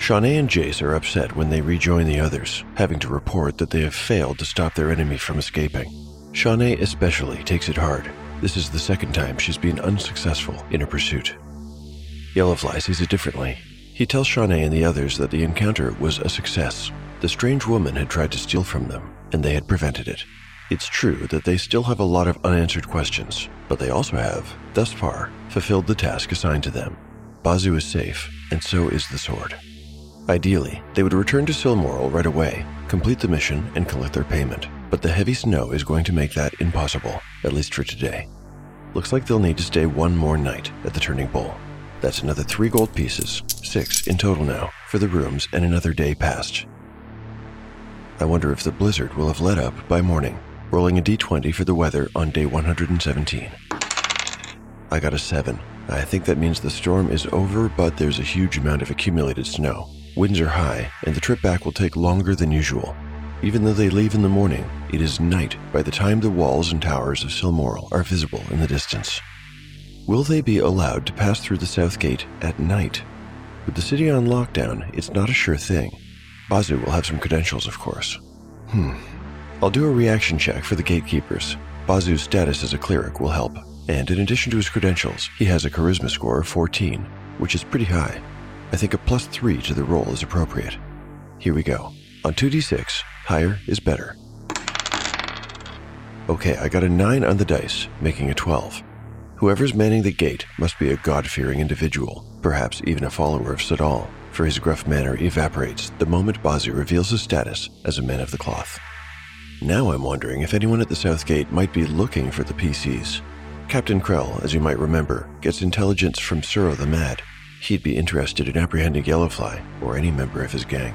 Shawnee 0.02 0.38
and 0.38 0.50
Jace 0.50 0.82
are 0.82 0.96
upset 0.96 1.36
when 1.36 1.52
they 1.52 1.62
rejoin 1.62 2.08
the 2.08 2.20
others, 2.20 2.64
having 2.74 2.98
to 3.02 3.08
report 3.08 3.60
that 3.60 3.70
they 3.70 3.82
have 3.82 3.94
failed 3.94 4.40
to 4.40 4.46
stop 4.46 4.74
their 4.74 4.90
enemy 4.90 5.16
from 5.16 5.38
escaping. 5.38 5.94
Shawnee 6.34 6.74
especially 6.78 7.44
takes 7.44 7.70
it 7.70 7.78
hard. 7.78 8.12
This 8.42 8.58
is 8.58 8.72
the 8.72 8.80
second 8.80 9.14
time 9.14 9.38
she's 9.38 9.60
been 9.60 9.80
unsuccessful 9.80 10.66
in 10.72 10.82
her 10.82 10.88
pursuit. 10.88 11.36
Yellowfly 12.34 12.82
sees 12.82 13.00
it 13.00 13.12
differently. 13.12 13.60
He 13.94 14.08
tells 14.08 14.26
Shawnee 14.26 14.64
and 14.64 14.74
the 14.74 14.84
others 14.84 15.20
that 15.20 15.30
the 15.30 15.44
encounter 15.44 15.96
was 16.00 16.18
a 16.18 16.30
success. 16.30 16.90
The 17.20 17.30
strange 17.30 17.68
woman 17.68 17.96
had 17.96 18.10
tried 18.10 18.32
to 18.32 18.40
steal 18.40 18.64
from 18.64 18.88
them, 18.88 19.16
and 19.34 19.44
they 19.44 19.54
had 19.54 19.68
prevented 19.68 20.08
it. 20.08 20.26
It's 20.72 20.88
true 20.88 21.28
that 21.28 21.46
they 21.46 21.58
still 21.58 21.84
have 21.84 22.00
a 22.00 22.04
lot 22.04 22.28
of 22.28 22.44
unanswered 22.44 22.90
questions, 22.90 23.50
but 23.68 23.78
they 23.78 23.92
also 23.92 24.18
have, 24.18 24.52
thus 24.74 24.92
far, 24.92 25.32
fulfilled 25.50 25.86
the 25.86 25.94
task 25.94 26.32
assigned 26.32 26.64
to 26.64 26.72
them. 26.72 26.98
Bazu 27.44 27.78
is 27.78 27.86
safe, 27.86 28.32
and 28.50 28.64
so 28.64 28.90
is 28.90 29.08
the 29.10 29.20
sword. 29.20 29.54
Ideally, 30.32 30.82
they 30.94 31.04
would 31.04 31.12
return 31.12 31.46
to 31.46 31.52
Silmoral 31.52 32.10
right 32.10 32.26
away, 32.26 32.66
complete 32.88 33.20
the 33.20 33.28
mission, 33.28 33.70
and 33.76 33.86
collect 33.86 34.14
their 34.14 34.24
payment. 34.24 34.66
But 34.90 35.02
the 35.02 35.12
heavy 35.12 35.34
snow 35.34 35.72
is 35.72 35.84
going 35.84 36.06
to 36.06 36.14
make 36.14 36.34
that 36.36 36.54
impossible, 36.62 37.22
at 37.44 37.52
least 37.52 37.74
for 37.74 37.84
today. 37.84 38.30
Looks 38.94 39.12
like 39.12 39.26
they'll 39.26 39.40
need 39.40 39.58
to 39.58 39.64
stay 39.64 39.88
one 39.88 40.16
more 40.16 40.38
night 40.38 40.72
at 40.86 40.94
the 40.94 41.02
Turning 41.02 41.28
Bowl. 41.28 41.54
That's 42.00 42.22
another 42.22 42.44
three 42.44 42.70
gold 42.70 42.96
pieces, 42.96 43.44
six 43.62 44.08
in 44.08 44.18
total 44.18 44.46
now, 44.46 44.72
for 44.88 45.00
the 45.00 45.10
rooms 45.10 45.50
and 45.52 45.66
another 45.66 45.92
day 45.92 46.16
past. 46.16 46.66
I 48.22 48.24
wonder 48.24 48.54
if 48.54 48.64
the 48.64 48.72
blizzard 48.72 49.14
will 49.16 49.28
have 49.28 49.42
let 49.42 49.58
up 49.58 49.74
by 49.90 50.00
morning, 50.00 50.40
rolling 50.72 50.98
a 50.98 51.02
d20 51.02 51.54
for 51.54 51.66
the 51.66 51.76
weather 51.76 52.08
on 52.16 52.30
day 52.30 52.46
117. 52.46 53.52
I 54.92 55.00
got 55.02 55.14
a 55.14 55.20
7. 55.20 55.60
I 55.90 56.04
think 56.04 56.24
that 56.24 56.38
means 56.38 56.62
the 56.62 56.70
storm 56.70 57.12
is 57.12 57.28
over, 57.34 57.68
but 57.68 57.98
there's 57.98 58.20
a 58.20 58.24
huge 58.24 58.58
amount 58.58 58.82
of 58.82 58.92
accumulated 58.92 59.46
snow. 59.46 59.90
Winds 60.16 60.42
are 60.42 60.48
high, 60.48 60.92
and 61.06 61.16
the 61.16 61.22
trip 61.22 61.42
back 61.42 61.64
will 61.64 61.72
take 61.72 61.96
longer 61.96 62.36
than 62.36 62.52
usual. 62.52 62.96
Even 63.44 63.64
though 63.64 63.74
they 63.74 63.90
leave 63.90 64.14
in 64.14 64.22
the 64.22 64.28
morning, 64.30 64.70
it 64.92 65.02
is 65.02 65.22
night 65.22 65.56
by 65.72 65.82
the 65.82 65.90
time 65.90 66.20
the 66.20 66.30
walls 66.30 66.74
and 66.74 66.82
towers 66.82 67.24
of 67.24 67.30
Silmoral 67.30 67.90
are 67.94 68.04
visible 68.04 68.44
in 68.52 68.60
the 68.60 68.68
distance. 68.68 69.22
Will 70.08 70.24
they 70.24 70.42
be 70.42 70.58
allowed 70.58 71.06
to 71.06 71.14
pass 71.14 71.40
through 71.40 71.58
the 71.58 71.66
south 71.66 71.98
gate 71.98 72.26
at 72.42 72.60
night? 72.60 73.02
With 73.66 73.76
the 73.76 73.82
city 73.82 74.10
on 74.10 74.28
lockdown, 74.28 74.94
it's 74.94 75.12
not 75.12 75.30
a 75.30 75.34
sure 75.34 75.56
thing. 75.56 75.98
Bazu 76.50 76.84
will 76.84 76.92
have 76.92 77.06
some 77.06 77.20
credentials, 77.20 77.66
of 77.66 77.80
course. 77.80 78.20
Hmm. 78.68 78.98
I'll 79.62 79.70
do 79.70 79.86
a 79.86 79.92
reaction 79.92 80.38
check 80.38 80.66
for 80.66 80.76
the 80.76 80.84
gatekeepers. 80.84 81.56
Bazu's 81.88 82.22
status 82.22 82.64
as 82.64 82.74
a 82.74 82.78
cleric 82.78 83.22
will 83.22 83.30
help, 83.30 83.56
and 83.88 84.12
in 84.12 84.20
addition 84.20 84.52
to 84.52 84.58
his 84.58 84.70
credentials, 84.70 85.30
he 85.38 85.46
has 85.46 85.64
a 85.64 85.70
charisma 85.70 86.10
score 86.10 86.42
of 86.42 86.48
14, 86.48 87.02
which 87.38 87.56
is 87.56 87.64
pretty 87.64 87.86
high. 87.86 88.22
I 88.72 88.78
think 88.78 88.94
a 88.94 88.98
plus 88.98 89.28
3 89.28 89.62
to 89.64 89.74
the 89.74 89.84
roll 89.84 90.08
is 90.10 90.24
appropriate. 90.24 90.78
Here 91.40 91.54
we 91.54 91.64
go. 91.64 91.92
On 92.24 92.34
2d6, 92.34 93.02
higher 93.26 93.60
is 93.68 93.80
better. 93.80 94.16
Okay, 96.30 96.56
I 96.56 96.70
got 96.70 96.84
a 96.84 96.90
9 96.90 97.24
on 97.24 97.38
the 97.38 97.46
dice, 97.46 97.88
making 98.00 98.30
a 98.30 98.34
12. 98.34 98.82
Whoever's 99.36 99.74
manning 99.74 100.04
the 100.04 100.14
gate 100.14 100.46
must 100.58 100.80
be 100.80 100.92
a 100.92 100.98
God 100.98 101.28
fearing 101.28 101.60
individual, 101.60 102.24
perhaps 102.42 102.82
even 102.86 103.04
a 103.04 103.10
follower 103.10 103.52
of 103.52 103.60
Sadal, 103.60 104.08
for 104.32 104.46
his 104.46 104.60
gruff 104.60 104.88
manner 104.88 105.18
evaporates 105.18 105.90
the 106.00 106.06
moment 106.06 106.42
Bazu 106.42 106.74
reveals 106.74 107.10
his 107.10 107.22
status 107.22 107.70
as 107.86 107.98
a 107.98 108.04
man 108.04 108.22
of 108.22 108.32
the 108.32 108.38
cloth. 108.38 108.80
Now 109.62 109.92
I'm 109.92 110.04
wondering 110.04 110.42
if 110.42 110.54
anyone 110.54 110.80
at 110.80 110.90
the 110.90 110.96
South 110.96 111.26
Gate 111.26 111.52
might 111.52 111.74
be 111.74 111.86
looking 111.86 112.32
for 112.32 112.44
the 112.44 112.54
PCs. 112.54 113.22
Captain 113.68 114.00
Krell, 114.00 114.42
as 114.44 114.54
you 114.54 114.60
might 114.60 114.80
remember, 114.80 115.30
gets 115.42 115.62
intelligence 115.62 116.20
from 116.20 116.42
Suro 116.42 116.76
the 116.78 116.88
Mad. 116.88 117.22
He'd 117.62 117.84
be 117.84 117.96
interested 117.96 118.48
in 118.48 118.58
apprehending 118.58 119.04
Yellowfly 119.04 119.64
or 119.82 119.96
any 119.96 120.10
member 120.10 120.44
of 120.44 120.52
his 120.52 120.66
gang. 120.66 120.94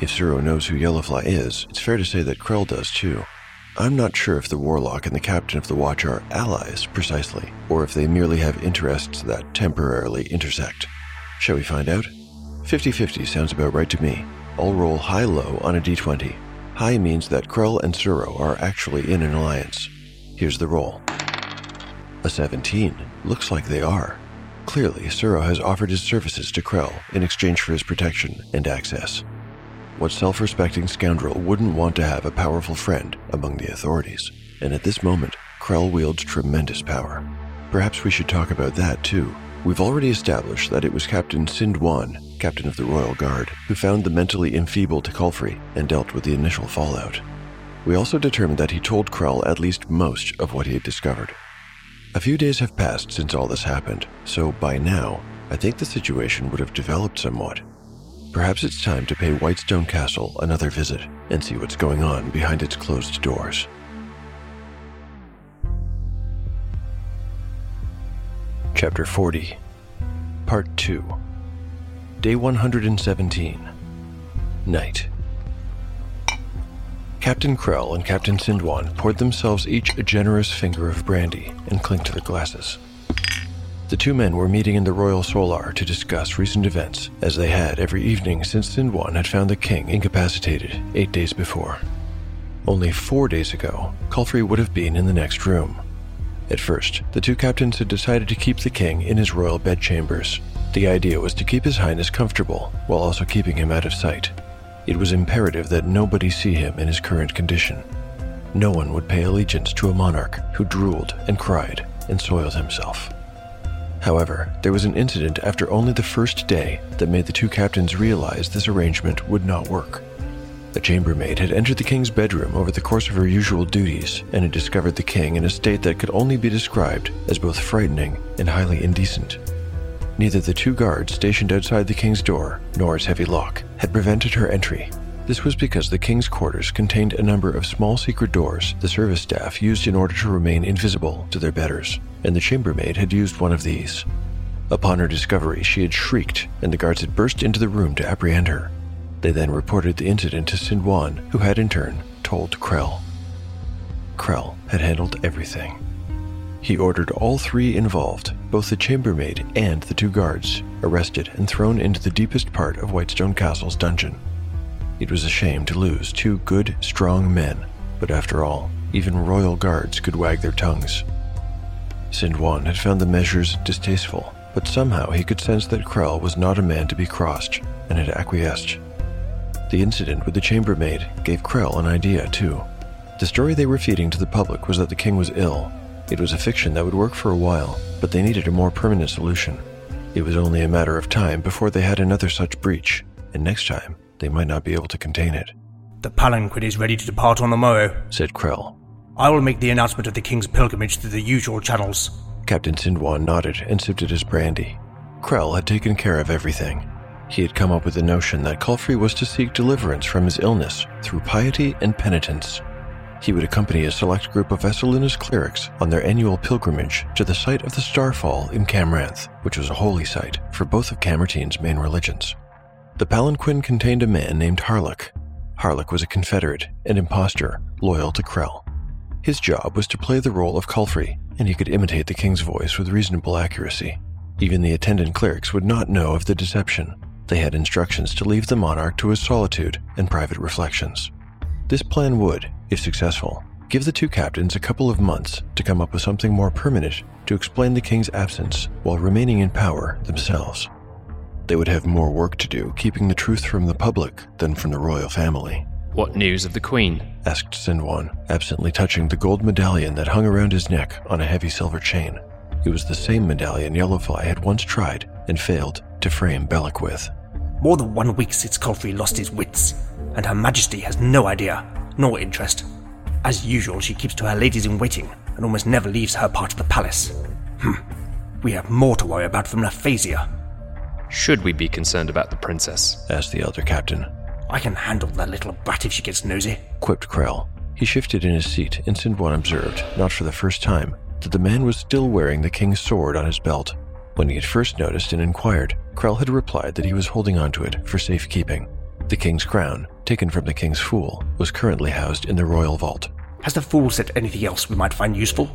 If 0.00 0.10
Suro 0.10 0.42
knows 0.42 0.66
who 0.66 0.78
Yellowfly 0.78 1.24
is, 1.26 1.66
it's 1.68 1.80
fair 1.80 1.96
to 1.96 2.04
say 2.04 2.22
that 2.22 2.38
Krell 2.38 2.66
does 2.66 2.90
too. 2.90 3.24
I'm 3.76 3.96
not 3.96 4.16
sure 4.16 4.38
if 4.38 4.48
the 4.48 4.58
Warlock 4.58 5.06
and 5.06 5.14
the 5.14 5.20
Captain 5.20 5.58
of 5.58 5.66
the 5.66 5.74
Watch 5.74 6.04
are 6.04 6.22
allies 6.30 6.86
precisely, 6.86 7.52
or 7.68 7.82
if 7.82 7.92
they 7.92 8.06
merely 8.06 8.36
have 8.38 8.62
interests 8.62 9.22
that 9.22 9.52
temporarily 9.52 10.26
intersect. 10.28 10.86
Shall 11.40 11.56
we 11.56 11.62
find 11.62 11.88
out? 11.88 12.06
50 12.64 12.92
50 12.92 13.24
sounds 13.24 13.52
about 13.52 13.74
right 13.74 13.90
to 13.90 14.02
me. 14.02 14.24
I'll 14.58 14.74
roll 14.74 14.96
high 14.96 15.24
low 15.24 15.58
on 15.62 15.76
a 15.76 15.80
d20. 15.80 16.34
High 16.74 16.98
means 16.98 17.28
that 17.28 17.48
Krell 17.48 17.82
and 17.82 17.94
Suro 17.94 18.38
are 18.38 18.58
actually 18.60 19.12
in 19.12 19.22
an 19.22 19.34
alliance. 19.34 19.88
Here's 20.36 20.58
the 20.58 20.68
roll. 20.68 21.00
A 22.22 22.30
17. 22.30 22.94
Looks 23.24 23.50
like 23.50 23.66
they 23.66 23.82
are. 23.82 24.19
Clearly, 24.70 25.06
Suro 25.06 25.42
has 25.42 25.58
offered 25.58 25.90
his 25.90 26.00
services 26.00 26.52
to 26.52 26.62
Krell 26.62 26.92
in 27.12 27.24
exchange 27.24 27.60
for 27.60 27.72
his 27.72 27.82
protection 27.82 28.40
and 28.54 28.68
access. 28.68 29.24
What 29.98 30.12
self 30.12 30.40
respecting 30.40 30.86
scoundrel 30.86 31.40
wouldn't 31.40 31.74
want 31.74 31.96
to 31.96 32.06
have 32.06 32.24
a 32.24 32.30
powerful 32.30 32.76
friend 32.76 33.16
among 33.30 33.56
the 33.56 33.72
authorities? 33.72 34.30
And 34.60 34.72
at 34.72 34.84
this 34.84 35.02
moment, 35.02 35.34
Krell 35.58 35.90
wields 35.90 36.22
tremendous 36.22 36.82
power. 36.82 37.28
Perhaps 37.72 38.04
we 38.04 38.12
should 38.12 38.28
talk 38.28 38.52
about 38.52 38.76
that 38.76 39.02
too. 39.02 39.34
We've 39.64 39.80
already 39.80 40.08
established 40.08 40.70
that 40.70 40.84
it 40.84 40.92
was 40.92 41.04
Captain 41.04 41.46
Sindwan, 41.46 42.38
captain 42.38 42.68
of 42.68 42.76
the 42.76 42.84
Royal 42.84 43.16
Guard, 43.16 43.48
who 43.66 43.74
found 43.74 44.04
the 44.04 44.10
mentally 44.10 44.54
enfeebled 44.54 45.10
Kulfrey 45.10 45.60
and 45.74 45.88
dealt 45.88 46.14
with 46.14 46.22
the 46.22 46.34
initial 46.34 46.68
fallout. 46.68 47.20
We 47.84 47.96
also 47.96 48.20
determined 48.20 48.58
that 48.58 48.70
he 48.70 48.78
told 48.78 49.10
Krell 49.10 49.44
at 49.48 49.58
least 49.58 49.90
most 49.90 50.38
of 50.38 50.54
what 50.54 50.66
he 50.66 50.74
had 50.74 50.84
discovered. 50.84 51.34
A 52.12 52.20
few 52.20 52.36
days 52.36 52.58
have 52.58 52.74
passed 52.74 53.12
since 53.12 53.34
all 53.34 53.46
this 53.46 53.62
happened, 53.62 54.08
so 54.24 54.50
by 54.50 54.78
now, 54.78 55.20
I 55.48 55.54
think 55.54 55.76
the 55.76 55.84
situation 55.84 56.50
would 56.50 56.58
have 56.58 56.74
developed 56.74 57.20
somewhat. 57.20 57.60
Perhaps 58.32 58.64
it's 58.64 58.82
time 58.82 59.06
to 59.06 59.14
pay 59.14 59.32
Whitestone 59.34 59.86
Castle 59.86 60.34
another 60.40 60.70
visit 60.70 61.00
and 61.30 61.42
see 61.42 61.56
what's 61.56 61.76
going 61.76 62.02
on 62.02 62.30
behind 62.30 62.64
its 62.64 62.74
closed 62.74 63.22
doors. 63.22 63.68
Chapter 68.74 69.06
40, 69.06 69.56
Part 70.46 70.76
2, 70.76 71.04
Day 72.22 72.34
117, 72.34 73.68
Night. 74.66 75.08
Captain 77.20 77.54
Krell 77.54 77.94
and 77.94 78.02
Captain 78.02 78.38
Sindwan 78.38 78.96
poured 78.96 79.18
themselves 79.18 79.68
each 79.68 79.96
a 79.98 80.02
generous 80.02 80.50
finger 80.50 80.88
of 80.88 81.04
brandy 81.04 81.52
and 81.66 81.82
clinked 81.82 82.10
their 82.10 82.22
glasses. 82.22 82.78
The 83.90 83.96
two 83.98 84.14
men 84.14 84.36
were 84.36 84.48
meeting 84.48 84.74
in 84.74 84.84
the 84.84 84.94
Royal 84.94 85.22
Solar 85.22 85.72
to 85.72 85.84
discuss 85.84 86.38
recent 86.38 86.64
events, 86.64 87.10
as 87.20 87.36
they 87.36 87.50
had 87.50 87.78
every 87.78 88.02
evening 88.02 88.42
since 88.42 88.74
Sindwan 88.74 89.16
had 89.16 89.26
found 89.26 89.50
the 89.50 89.56
king 89.56 89.90
incapacitated 89.90 90.80
eight 90.94 91.12
days 91.12 91.34
before. 91.34 91.78
Only 92.66 92.90
four 92.90 93.28
days 93.28 93.52
ago, 93.52 93.92
Kulfrey 94.08 94.46
would 94.46 94.58
have 94.58 94.72
been 94.72 94.96
in 94.96 95.06
the 95.06 95.12
next 95.12 95.44
room. 95.44 95.78
At 96.48 96.58
first, 96.58 97.02
the 97.12 97.20
two 97.20 97.36
captains 97.36 97.78
had 97.78 97.88
decided 97.88 98.28
to 98.28 98.34
keep 98.34 98.58
the 98.58 98.70
king 98.70 99.02
in 99.02 99.18
his 99.18 99.34
royal 99.34 99.58
bedchambers. 99.58 100.40
The 100.72 100.86
idea 100.86 101.20
was 101.20 101.34
to 101.34 101.44
keep 101.44 101.64
His 101.64 101.76
Highness 101.76 102.08
comfortable 102.08 102.72
while 102.86 103.00
also 103.00 103.26
keeping 103.26 103.56
him 103.56 103.70
out 103.70 103.84
of 103.84 103.92
sight. 103.92 104.30
It 104.86 104.96
was 104.96 105.12
imperative 105.12 105.68
that 105.68 105.84
nobody 105.84 106.30
see 106.30 106.54
him 106.54 106.78
in 106.78 106.86
his 106.86 107.00
current 107.00 107.34
condition. 107.34 107.82
No 108.54 108.70
one 108.70 108.92
would 108.92 109.08
pay 109.08 109.22
allegiance 109.22 109.72
to 109.74 109.90
a 109.90 109.94
monarch 109.94 110.36
who 110.54 110.64
drooled 110.64 111.14
and 111.28 111.38
cried 111.38 111.86
and 112.08 112.20
soiled 112.20 112.54
himself. 112.54 113.12
However, 114.00 114.50
there 114.62 114.72
was 114.72 114.84
an 114.84 114.96
incident 114.96 115.38
after 115.40 115.70
only 115.70 115.92
the 115.92 116.02
first 116.02 116.46
day 116.46 116.80
that 116.98 117.08
made 117.08 117.26
the 117.26 117.32
two 117.32 117.48
captains 117.48 117.96
realize 117.96 118.48
this 118.48 118.66
arrangement 118.66 119.28
would 119.28 119.44
not 119.44 119.68
work. 119.68 120.02
A 120.74 120.80
chambermaid 120.80 121.38
had 121.38 121.52
entered 121.52 121.76
the 121.76 121.84
king's 121.84 122.10
bedroom 122.10 122.54
over 122.54 122.70
the 122.70 122.80
course 122.80 123.08
of 123.08 123.16
her 123.16 123.26
usual 123.26 123.64
duties 123.64 124.22
and 124.32 124.42
had 124.42 124.52
discovered 124.52 124.96
the 124.96 125.02
king 125.02 125.36
in 125.36 125.44
a 125.44 125.50
state 125.50 125.82
that 125.82 125.98
could 125.98 126.10
only 126.12 126.36
be 126.36 126.48
described 126.48 127.10
as 127.28 127.38
both 127.38 127.58
frightening 127.58 128.16
and 128.38 128.48
highly 128.48 128.82
indecent. 128.82 129.38
Neither 130.20 130.40
the 130.40 130.52
two 130.52 130.74
guards 130.74 131.14
stationed 131.14 131.50
outside 131.50 131.86
the 131.86 131.94
king's 131.94 132.20
door 132.20 132.60
nor 132.76 132.94
its 132.94 133.06
heavy 133.06 133.24
lock 133.24 133.62
had 133.78 133.90
prevented 133.90 134.34
her 134.34 134.50
entry. 134.50 134.90
This 135.26 135.44
was 135.44 135.56
because 135.56 135.88
the 135.88 135.96
king's 135.96 136.28
quarters 136.28 136.70
contained 136.70 137.14
a 137.14 137.22
number 137.22 137.50
of 137.50 137.64
small 137.64 137.96
secret 137.96 138.30
doors 138.30 138.74
the 138.80 138.88
service 138.88 139.22
staff 139.22 139.62
used 139.62 139.86
in 139.86 139.94
order 139.94 140.14
to 140.16 140.30
remain 140.30 140.62
invisible 140.62 141.26
to 141.30 141.38
their 141.38 141.50
betters, 141.50 142.00
and 142.22 142.36
the 142.36 142.40
chambermaid 142.40 142.98
had 142.98 143.14
used 143.14 143.40
one 143.40 143.50
of 143.50 143.62
these. 143.62 144.04
Upon 144.70 144.98
her 144.98 145.08
discovery, 145.08 145.62
she 145.62 145.80
had 145.80 145.94
shrieked, 145.94 146.48
and 146.60 146.70
the 146.70 146.76
guards 146.76 147.00
had 147.00 147.16
burst 147.16 147.42
into 147.42 147.58
the 147.58 147.70
room 147.70 147.94
to 147.94 148.06
apprehend 148.06 148.48
her. 148.48 148.70
They 149.22 149.30
then 149.30 149.50
reported 149.50 149.96
the 149.96 150.08
incident 150.08 150.48
to 150.48 150.58
Sindwan, 150.58 151.30
who 151.30 151.38
had 151.38 151.58
in 151.58 151.70
turn 151.70 152.02
told 152.22 152.60
Krell. 152.60 153.00
Krell 154.18 154.56
had 154.68 154.82
handled 154.82 155.24
everything. 155.24 155.82
He 156.60 156.76
ordered 156.76 157.10
all 157.10 157.38
three 157.38 157.74
involved, 157.74 158.34
both 158.50 158.70
the 158.70 158.76
chambermaid 158.76 159.46
and 159.54 159.82
the 159.84 159.94
two 159.94 160.10
guards, 160.10 160.62
arrested 160.82 161.30
and 161.34 161.48
thrown 161.48 161.80
into 161.80 162.00
the 162.00 162.10
deepest 162.10 162.52
part 162.52 162.78
of 162.78 162.92
Whitestone 162.92 163.34
Castle's 163.34 163.76
dungeon. 163.76 164.18
It 164.98 165.10
was 165.10 165.24
a 165.24 165.28
shame 165.28 165.64
to 165.66 165.78
lose 165.78 166.12
two 166.12 166.38
good, 166.38 166.76
strong 166.80 167.32
men, 167.32 167.64
but 167.98 168.10
after 168.10 168.44
all, 168.44 168.70
even 168.92 169.24
royal 169.24 169.56
guards 169.56 170.00
could 170.00 170.16
wag 170.16 170.40
their 170.40 170.52
tongues. 170.52 171.04
Sindwan 172.10 172.66
had 172.66 172.76
found 172.76 173.00
the 173.00 173.06
measures 173.06 173.56
distasteful, 173.64 174.34
but 174.54 174.66
somehow 174.66 175.10
he 175.10 175.24
could 175.24 175.40
sense 175.40 175.66
that 175.68 175.84
Krell 175.84 176.20
was 176.20 176.36
not 176.36 176.58
a 176.58 176.62
man 176.62 176.88
to 176.88 176.96
be 176.96 177.06
crossed 177.06 177.60
and 177.88 177.98
had 177.98 178.08
acquiesced. 178.10 178.78
The 179.70 179.80
incident 179.80 180.24
with 180.26 180.34
the 180.34 180.40
chambermaid 180.40 181.06
gave 181.22 181.42
Krell 181.42 181.78
an 181.78 181.86
idea, 181.86 182.28
too. 182.28 182.60
The 183.20 183.26
story 183.26 183.54
they 183.54 183.66
were 183.66 183.78
feeding 183.78 184.10
to 184.10 184.18
the 184.18 184.26
public 184.26 184.66
was 184.66 184.78
that 184.78 184.88
the 184.88 184.96
king 184.96 185.16
was 185.16 185.30
ill. 185.36 185.70
It 186.10 186.20
was 186.20 186.32
a 186.32 186.38
fiction 186.38 186.74
that 186.74 186.84
would 186.84 186.94
work 186.94 187.14
for 187.14 187.30
a 187.30 187.36
while, 187.36 187.78
but 188.00 188.10
they 188.10 188.22
needed 188.22 188.48
a 188.48 188.50
more 188.50 188.70
permanent 188.70 189.10
solution. 189.10 189.58
It 190.14 190.22
was 190.22 190.36
only 190.36 190.62
a 190.62 190.68
matter 190.68 190.96
of 190.98 191.08
time 191.08 191.40
before 191.40 191.70
they 191.70 191.82
had 191.82 192.00
another 192.00 192.28
such 192.28 192.60
breach, 192.60 193.04
and 193.32 193.44
next 193.44 193.68
time 193.68 193.94
they 194.18 194.28
might 194.28 194.48
not 194.48 194.64
be 194.64 194.74
able 194.74 194.88
to 194.88 194.98
contain 194.98 195.34
it, 195.34 195.50
The 196.02 196.10
palanquin 196.10 196.62
is 196.64 196.78
ready 196.78 196.96
to 196.96 197.06
depart 197.06 197.40
on 197.40 197.50
the 197.50 197.56
morrow. 197.56 197.94
said 198.10 198.32
Krell. 198.32 198.76
I 199.16 199.28
will 199.28 199.42
make 199.42 199.60
the 199.60 199.70
announcement 199.70 200.06
of 200.06 200.14
the 200.14 200.20
king's 200.20 200.46
pilgrimage 200.46 200.96
through 200.96 201.10
the 201.10 201.20
usual 201.20 201.60
channels. 201.60 202.10
Captain 202.46 202.74
Sindwan 202.74 203.24
nodded 203.24 203.62
and 203.68 203.80
sipped 203.80 204.02
at 204.02 204.10
his 204.10 204.24
brandy. 204.24 204.78
Krell 205.20 205.54
had 205.54 205.66
taken 205.66 205.94
care 205.94 206.18
of 206.18 206.30
everything. 206.30 206.90
He 207.28 207.42
had 207.42 207.54
come 207.54 207.70
up 207.70 207.84
with 207.84 207.94
the 207.94 208.02
notion 208.02 208.42
that 208.42 208.60
Kulfrey 208.60 208.98
was 208.98 209.14
to 209.14 209.26
seek 209.26 209.52
deliverance 209.52 210.06
from 210.06 210.24
his 210.24 210.40
illness 210.40 210.86
through 211.02 211.20
piety 211.20 211.76
and 211.80 211.96
penitence. 211.96 212.60
He 213.20 213.32
would 213.32 213.44
accompany 213.44 213.84
a 213.84 213.90
select 213.90 214.32
group 214.32 214.50
of 214.50 214.62
Vesselinus 214.62 215.18
clerics 215.18 215.68
on 215.80 215.90
their 215.90 216.04
annual 216.04 216.38
pilgrimage 216.38 217.06
to 217.16 217.24
the 217.24 217.34
site 217.34 217.62
of 217.64 217.74
the 217.74 217.80
Starfall 217.80 218.48
in 218.50 218.64
Camranth, 218.64 219.28
which 219.44 219.58
was 219.58 219.68
a 219.68 219.74
holy 219.74 220.04
site 220.06 220.38
for 220.52 220.64
both 220.64 220.90
of 220.90 221.00
Camertine's 221.00 221.60
main 221.60 221.78
religions. 221.78 222.34
The 222.96 223.06
palanquin 223.06 223.62
contained 223.62 224.02
a 224.02 224.06
man 224.06 224.38
named 224.38 224.60
Harlock. 224.60 225.10
Harlock 225.58 225.92
was 225.92 226.02
a 226.02 226.06
confederate 226.06 226.68
and 226.86 226.96
impostor 226.96 227.60
loyal 227.82 228.12
to 228.12 228.22
Krell. 228.22 228.64
His 229.22 229.38
job 229.38 229.76
was 229.76 229.86
to 229.88 229.98
play 229.98 230.20
the 230.20 230.30
role 230.30 230.56
of 230.56 230.66
Kulfrey, 230.66 231.18
and 231.38 231.46
he 231.46 231.54
could 231.54 231.68
imitate 231.68 232.06
the 232.06 232.14
king's 232.14 232.40
voice 232.40 232.78
with 232.78 232.88
reasonable 232.88 233.36
accuracy. 233.36 233.98
Even 234.38 234.62
the 234.62 234.72
attendant 234.72 235.14
clerics 235.14 235.52
would 235.52 235.64
not 235.64 235.90
know 235.90 236.14
of 236.14 236.24
the 236.24 236.34
deception. 236.34 236.94
They 237.26 237.38
had 237.38 237.54
instructions 237.54 238.14
to 238.14 238.24
leave 238.24 238.46
the 238.46 238.56
monarch 238.56 238.96
to 238.98 239.08
his 239.08 239.20
solitude 239.20 239.78
and 239.98 240.10
private 240.10 240.38
reflections. 240.38 241.10
This 241.70 241.82
plan 241.84 242.18
would, 242.18 242.50
if 242.70 242.80
successful, 242.80 243.44
give 243.68 243.84
the 243.84 243.92
two 243.92 244.08
captains 244.08 244.56
a 244.56 244.60
couple 244.60 244.90
of 244.90 245.00
months 245.00 245.40
to 245.54 245.62
come 245.62 245.80
up 245.80 245.92
with 245.92 246.02
something 246.02 246.32
more 246.32 246.50
permanent 246.50 247.04
to 247.26 247.34
explain 247.36 247.74
the 247.74 247.80
king's 247.80 248.10
absence 248.10 248.68
while 248.82 248.98
remaining 248.98 249.38
in 249.38 249.50
power 249.50 249.96
themselves. 250.02 250.68
They 251.46 251.54
would 251.54 251.68
have 251.68 251.86
more 251.86 252.10
work 252.10 252.34
to 252.38 252.48
do 252.48 252.74
keeping 252.76 253.06
the 253.06 253.14
truth 253.14 253.44
from 253.44 253.66
the 253.66 253.74
public 253.74 254.20
than 254.38 254.56
from 254.56 254.72
the 254.72 254.80
royal 254.80 255.08
family. 255.08 255.64
What 255.92 256.16
news 256.16 256.44
of 256.44 256.54
the 256.54 256.60
Queen? 256.60 257.04
asked 257.24 257.52
Sindwan, 257.52 258.18
absently 258.28 258.72
touching 258.72 259.06
the 259.06 259.16
gold 259.16 259.44
medallion 259.44 259.94
that 259.94 260.08
hung 260.08 260.26
around 260.26 260.50
his 260.50 260.70
neck 260.70 261.00
on 261.06 261.20
a 261.20 261.24
heavy 261.24 261.48
silver 261.48 261.78
chain. 261.78 262.18
It 262.64 262.70
was 262.70 262.84
the 262.84 262.96
same 262.96 263.28
medallion 263.28 263.74
Yellowfly 263.74 264.24
had 264.24 264.44
once 264.44 264.64
tried 264.64 265.08
and 265.28 265.38
failed 265.38 265.84
to 266.00 266.10
frame 266.10 266.46
Belloc 266.46 266.80
with. 266.80 267.08
More 267.62 267.76
than 267.76 267.94
one 267.94 268.16
week 268.16 268.32
since 268.32 268.56
Kulfrey 268.56 268.96
lost 268.96 269.16
his 269.16 269.30
wits, 269.30 269.74
and 270.14 270.24
Her 270.24 270.34
Majesty 270.34 270.80
has 270.80 270.98
no 270.98 271.26
idea, 271.26 271.64
nor 271.98 272.18
interest. 272.18 272.64
As 273.24 273.46
usual, 273.46 273.80
she 273.80 273.94
keeps 273.94 274.14
to 274.14 274.28
her 274.28 274.34
ladies 274.34 274.64
in 274.64 274.78
waiting 274.78 275.10
and 275.36 275.44
almost 275.44 275.66
never 275.66 275.90
leaves 275.90 276.14
her 276.14 276.28
part 276.28 276.52
of 276.52 276.58
the 276.58 276.64
palace. 276.64 277.12
Hmm. 277.58 277.72
We 278.42 278.52
have 278.52 278.70
more 278.70 278.96
to 278.96 279.06
worry 279.06 279.26
about 279.26 279.46
from 279.46 279.60
Naphasia. 279.60 280.28
Should 281.10 281.42
we 281.42 281.52
be 281.52 281.68
concerned 281.68 282.08
about 282.08 282.30
the 282.30 282.36
princess? 282.36 283.04
asked 283.10 283.32
the 283.32 283.42
elder 283.42 283.62
captain. 283.62 284.06
I 284.48 284.58
can 284.58 284.74
handle 284.74 285.08
that 285.10 285.28
little 285.28 285.52
brat 285.64 285.84
if 285.84 285.92
she 285.92 286.02
gets 286.02 286.24
nosy. 286.24 286.58
quipped 286.80 287.08
Krell. 287.08 287.48
He 287.74 287.84
shifted 287.84 288.24
in 288.24 288.34
his 288.34 288.50
seat, 288.50 288.80
and 288.86 288.96
Sindwan 288.96 289.34
observed, 289.34 289.84
not 289.96 290.12
for 290.12 290.24
the 290.24 290.32
first 290.32 290.62
time, 290.62 290.96
that 291.20 291.32
the 291.32 291.38
man 291.38 291.64
was 291.64 291.76
still 291.76 292.08
wearing 292.08 292.40
the 292.40 292.50
king's 292.50 292.80
sword 292.80 293.16
on 293.16 293.26
his 293.26 293.38
belt. 293.38 293.74
When 294.16 294.28
he 294.28 294.34
had 294.34 294.44
first 294.44 294.78
noticed 294.78 295.12
and 295.12 295.22
inquired, 295.22 295.76
Krell 295.94 296.18
had 296.18 296.28
replied 296.30 296.74
that 296.74 296.84
he 296.84 296.92
was 296.92 297.06
holding 297.08 297.38
onto 297.38 297.62
it 297.62 297.86
for 297.86 297.98
safekeeping. 297.98 298.68
The 299.08 299.16
king's 299.16 299.44
crown, 299.44 299.86
taken 300.04 300.30
from 300.30 300.44
the 300.44 300.54
king's 300.54 300.78
fool, 300.80 301.22
was 301.38 301.50
currently 301.50 301.90
housed 301.90 302.26
in 302.26 302.36
the 302.36 302.44
royal 302.44 302.76
vault. 302.76 303.08
Has 303.42 303.54
the 303.54 303.62
fool 303.62 303.90
said 303.90 304.10
anything 304.14 304.44
else 304.44 304.68
we 304.68 304.76
might 304.76 304.94
find 304.94 305.16
useful? 305.16 305.50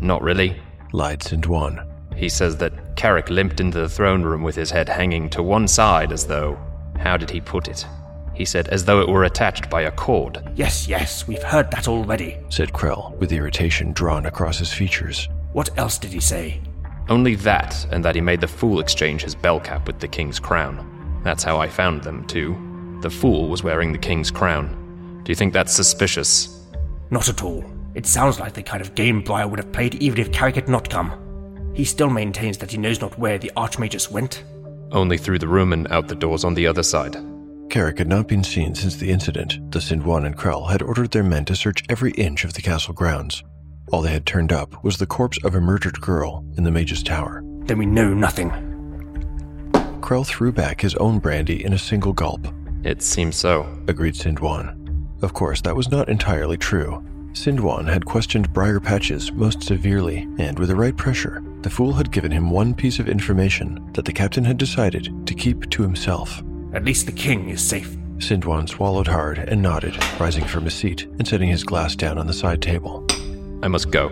Not 0.00 0.22
really. 0.22 0.60
Lied 0.92 1.20
Sindwan. 1.20 1.86
He 2.16 2.28
says 2.28 2.56
that 2.56 2.96
Carrick 2.96 3.30
limped 3.30 3.60
into 3.60 3.78
the 3.78 3.88
throne 3.88 4.22
room 4.22 4.42
with 4.42 4.56
his 4.56 4.70
head 4.70 4.88
hanging 4.88 5.30
to 5.30 5.42
one 5.42 5.68
side 5.68 6.10
as 6.10 6.26
though. 6.26 6.58
How 6.98 7.16
did 7.16 7.30
he 7.30 7.40
put 7.40 7.68
it? 7.68 7.86
He 8.34 8.44
said, 8.44 8.68
as 8.68 8.84
though 8.84 9.00
it 9.00 9.08
were 9.08 9.24
attached 9.24 9.68
by 9.68 9.82
a 9.82 9.90
cord. 9.90 10.38
Yes, 10.54 10.86
yes, 10.86 11.26
we've 11.26 11.42
heard 11.42 11.70
that 11.72 11.88
already. 11.88 12.38
said 12.50 12.72
Krell, 12.72 13.16
with 13.18 13.32
irritation 13.32 13.92
drawn 13.92 14.26
across 14.26 14.58
his 14.58 14.72
features. 14.72 15.28
What 15.52 15.76
else 15.76 15.98
did 15.98 16.12
he 16.12 16.20
say? 16.20 16.60
Only 17.08 17.34
that, 17.36 17.86
and 17.90 18.04
that 18.04 18.14
he 18.14 18.20
made 18.20 18.40
the 18.40 18.48
fool 18.48 18.80
exchange 18.80 19.22
his 19.22 19.34
bell 19.34 19.60
cap 19.60 19.86
with 19.86 19.98
the 19.98 20.08
king's 20.08 20.38
crown. 20.38 21.20
That's 21.24 21.42
how 21.42 21.58
I 21.58 21.68
found 21.68 22.02
them, 22.02 22.26
too. 22.26 22.56
The 23.00 23.10
fool 23.10 23.48
was 23.48 23.62
wearing 23.62 23.92
the 23.92 23.98
king's 23.98 24.30
crown. 24.30 25.22
Do 25.24 25.32
you 25.32 25.36
think 25.36 25.52
that's 25.52 25.72
suspicious? 25.72 26.66
Not 27.10 27.28
at 27.28 27.42
all. 27.42 27.64
It 27.94 28.06
sounds 28.06 28.38
like 28.38 28.52
the 28.52 28.62
kind 28.62 28.82
of 28.82 28.94
game 28.94 29.22
Briar 29.22 29.48
would 29.48 29.58
have 29.58 29.72
played 29.72 29.94
even 29.96 30.18
if 30.18 30.32
Carrick 30.32 30.56
had 30.56 30.68
not 30.68 30.90
come. 30.90 31.72
He 31.74 31.84
still 31.84 32.10
maintains 32.10 32.58
that 32.58 32.70
he 32.70 32.78
knows 32.78 33.00
not 33.00 33.18
where 33.18 33.38
the 33.38 33.52
Archmagus 33.56 34.10
went. 34.10 34.44
Only 34.92 35.16
through 35.16 35.38
the 35.38 35.48
room 35.48 35.72
and 35.72 35.90
out 35.90 36.08
the 36.08 36.14
doors 36.14 36.44
on 36.44 36.54
the 36.54 36.66
other 36.66 36.82
side. 36.82 37.16
Carrick 37.70 37.98
had 37.98 38.08
not 38.08 38.28
been 38.28 38.42
seen 38.42 38.74
since 38.74 38.96
the 38.96 39.10
incident. 39.10 39.70
The 39.70 39.78
Sindwan 39.78 40.24
and 40.26 40.36
Krell 40.36 40.70
had 40.70 40.82
ordered 40.82 41.10
their 41.10 41.22
men 41.22 41.44
to 41.46 41.56
search 41.56 41.84
every 41.88 42.12
inch 42.12 42.44
of 42.44 42.54
the 42.54 42.62
castle 42.62 42.94
grounds. 42.94 43.44
All 43.90 44.02
they 44.02 44.12
had 44.12 44.26
turned 44.26 44.52
up 44.52 44.84
was 44.84 44.98
the 44.98 45.06
corpse 45.06 45.38
of 45.44 45.54
a 45.54 45.60
murdered 45.60 46.00
girl 46.00 46.44
in 46.56 46.64
the 46.64 46.70
Mage's 46.70 47.02
Tower. 47.02 47.42
Then 47.64 47.78
we 47.78 47.86
know 47.86 48.12
nothing. 48.12 48.50
Krell 50.00 50.26
threw 50.26 50.52
back 50.52 50.80
his 50.80 50.94
own 50.96 51.18
brandy 51.18 51.64
in 51.64 51.72
a 51.72 51.78
single 51.78 52.12
gulp. 52.12 52.46
It 52.84 53.02
seems 53.02 53.36
so. 53.36 53.66
Agreed 53.88 54.14
Sindwan. 54.14 54.74
Of 55.22 55.32
course, 55.32 55.60
that 55.62 55.76
was 55.76 55.90
not 55.90 56.08
entirely 56.08 56.56
true. 56.56 57.04
Sindwan 57.32 57.86
had 57.86 58.04
questioned 58.04 58.52
Briar 58.52 58.80
Patches 58.80 59.32
most 59.32 59.62
severely, 59.62 60.28
and 60.38 60.58
with 60.58 60.68
the 60.68 60.76
right 60.76 60.96
pressure, 60.96 61.42
the 61.62 61.70
fool 61.70 61.92
had 61.92 62.10
given 62.10 62.30
him 62.30 62.50
one 62.50 62.74
piece 62.74 62.98
of 62.98 63.08
information 63.08 63.90
that 63.94 64.04
the 64.04 64.12
captain 64.12 64.44
had 64.44 64.58
decided 64.58 65.26
to 65.26 65.34
keep 65.34 65.68
to 65.70 65.82
himself. 65.82 66.42
At 66.72 66.84
least 66.84 67.06
the 67.06 67.12
king 67.12 67.48
is 67.48 67.62
safe. 67.62 67.96
Sindwan 68.18 68.68
swallowed 68.68 69.06
hard 69.06 69.38
and 69.38 69.62
nodded, 69.62 69.96
rising 70.20 70.44
from 70.44 70.64
his 70.64 70.74
seat 70.74 71.06
and 71.18 71.26
setting 71.26 71.48
his 71.48 71.64
glass 71.64 71.94
down 71.94 72.18
on 72.18 72.26
the 72.26 72.32
side 72.32 72.60
table. 72.62 73.06
I 73.60 73.68
must 73.68 73.90
go. 73.90 74.08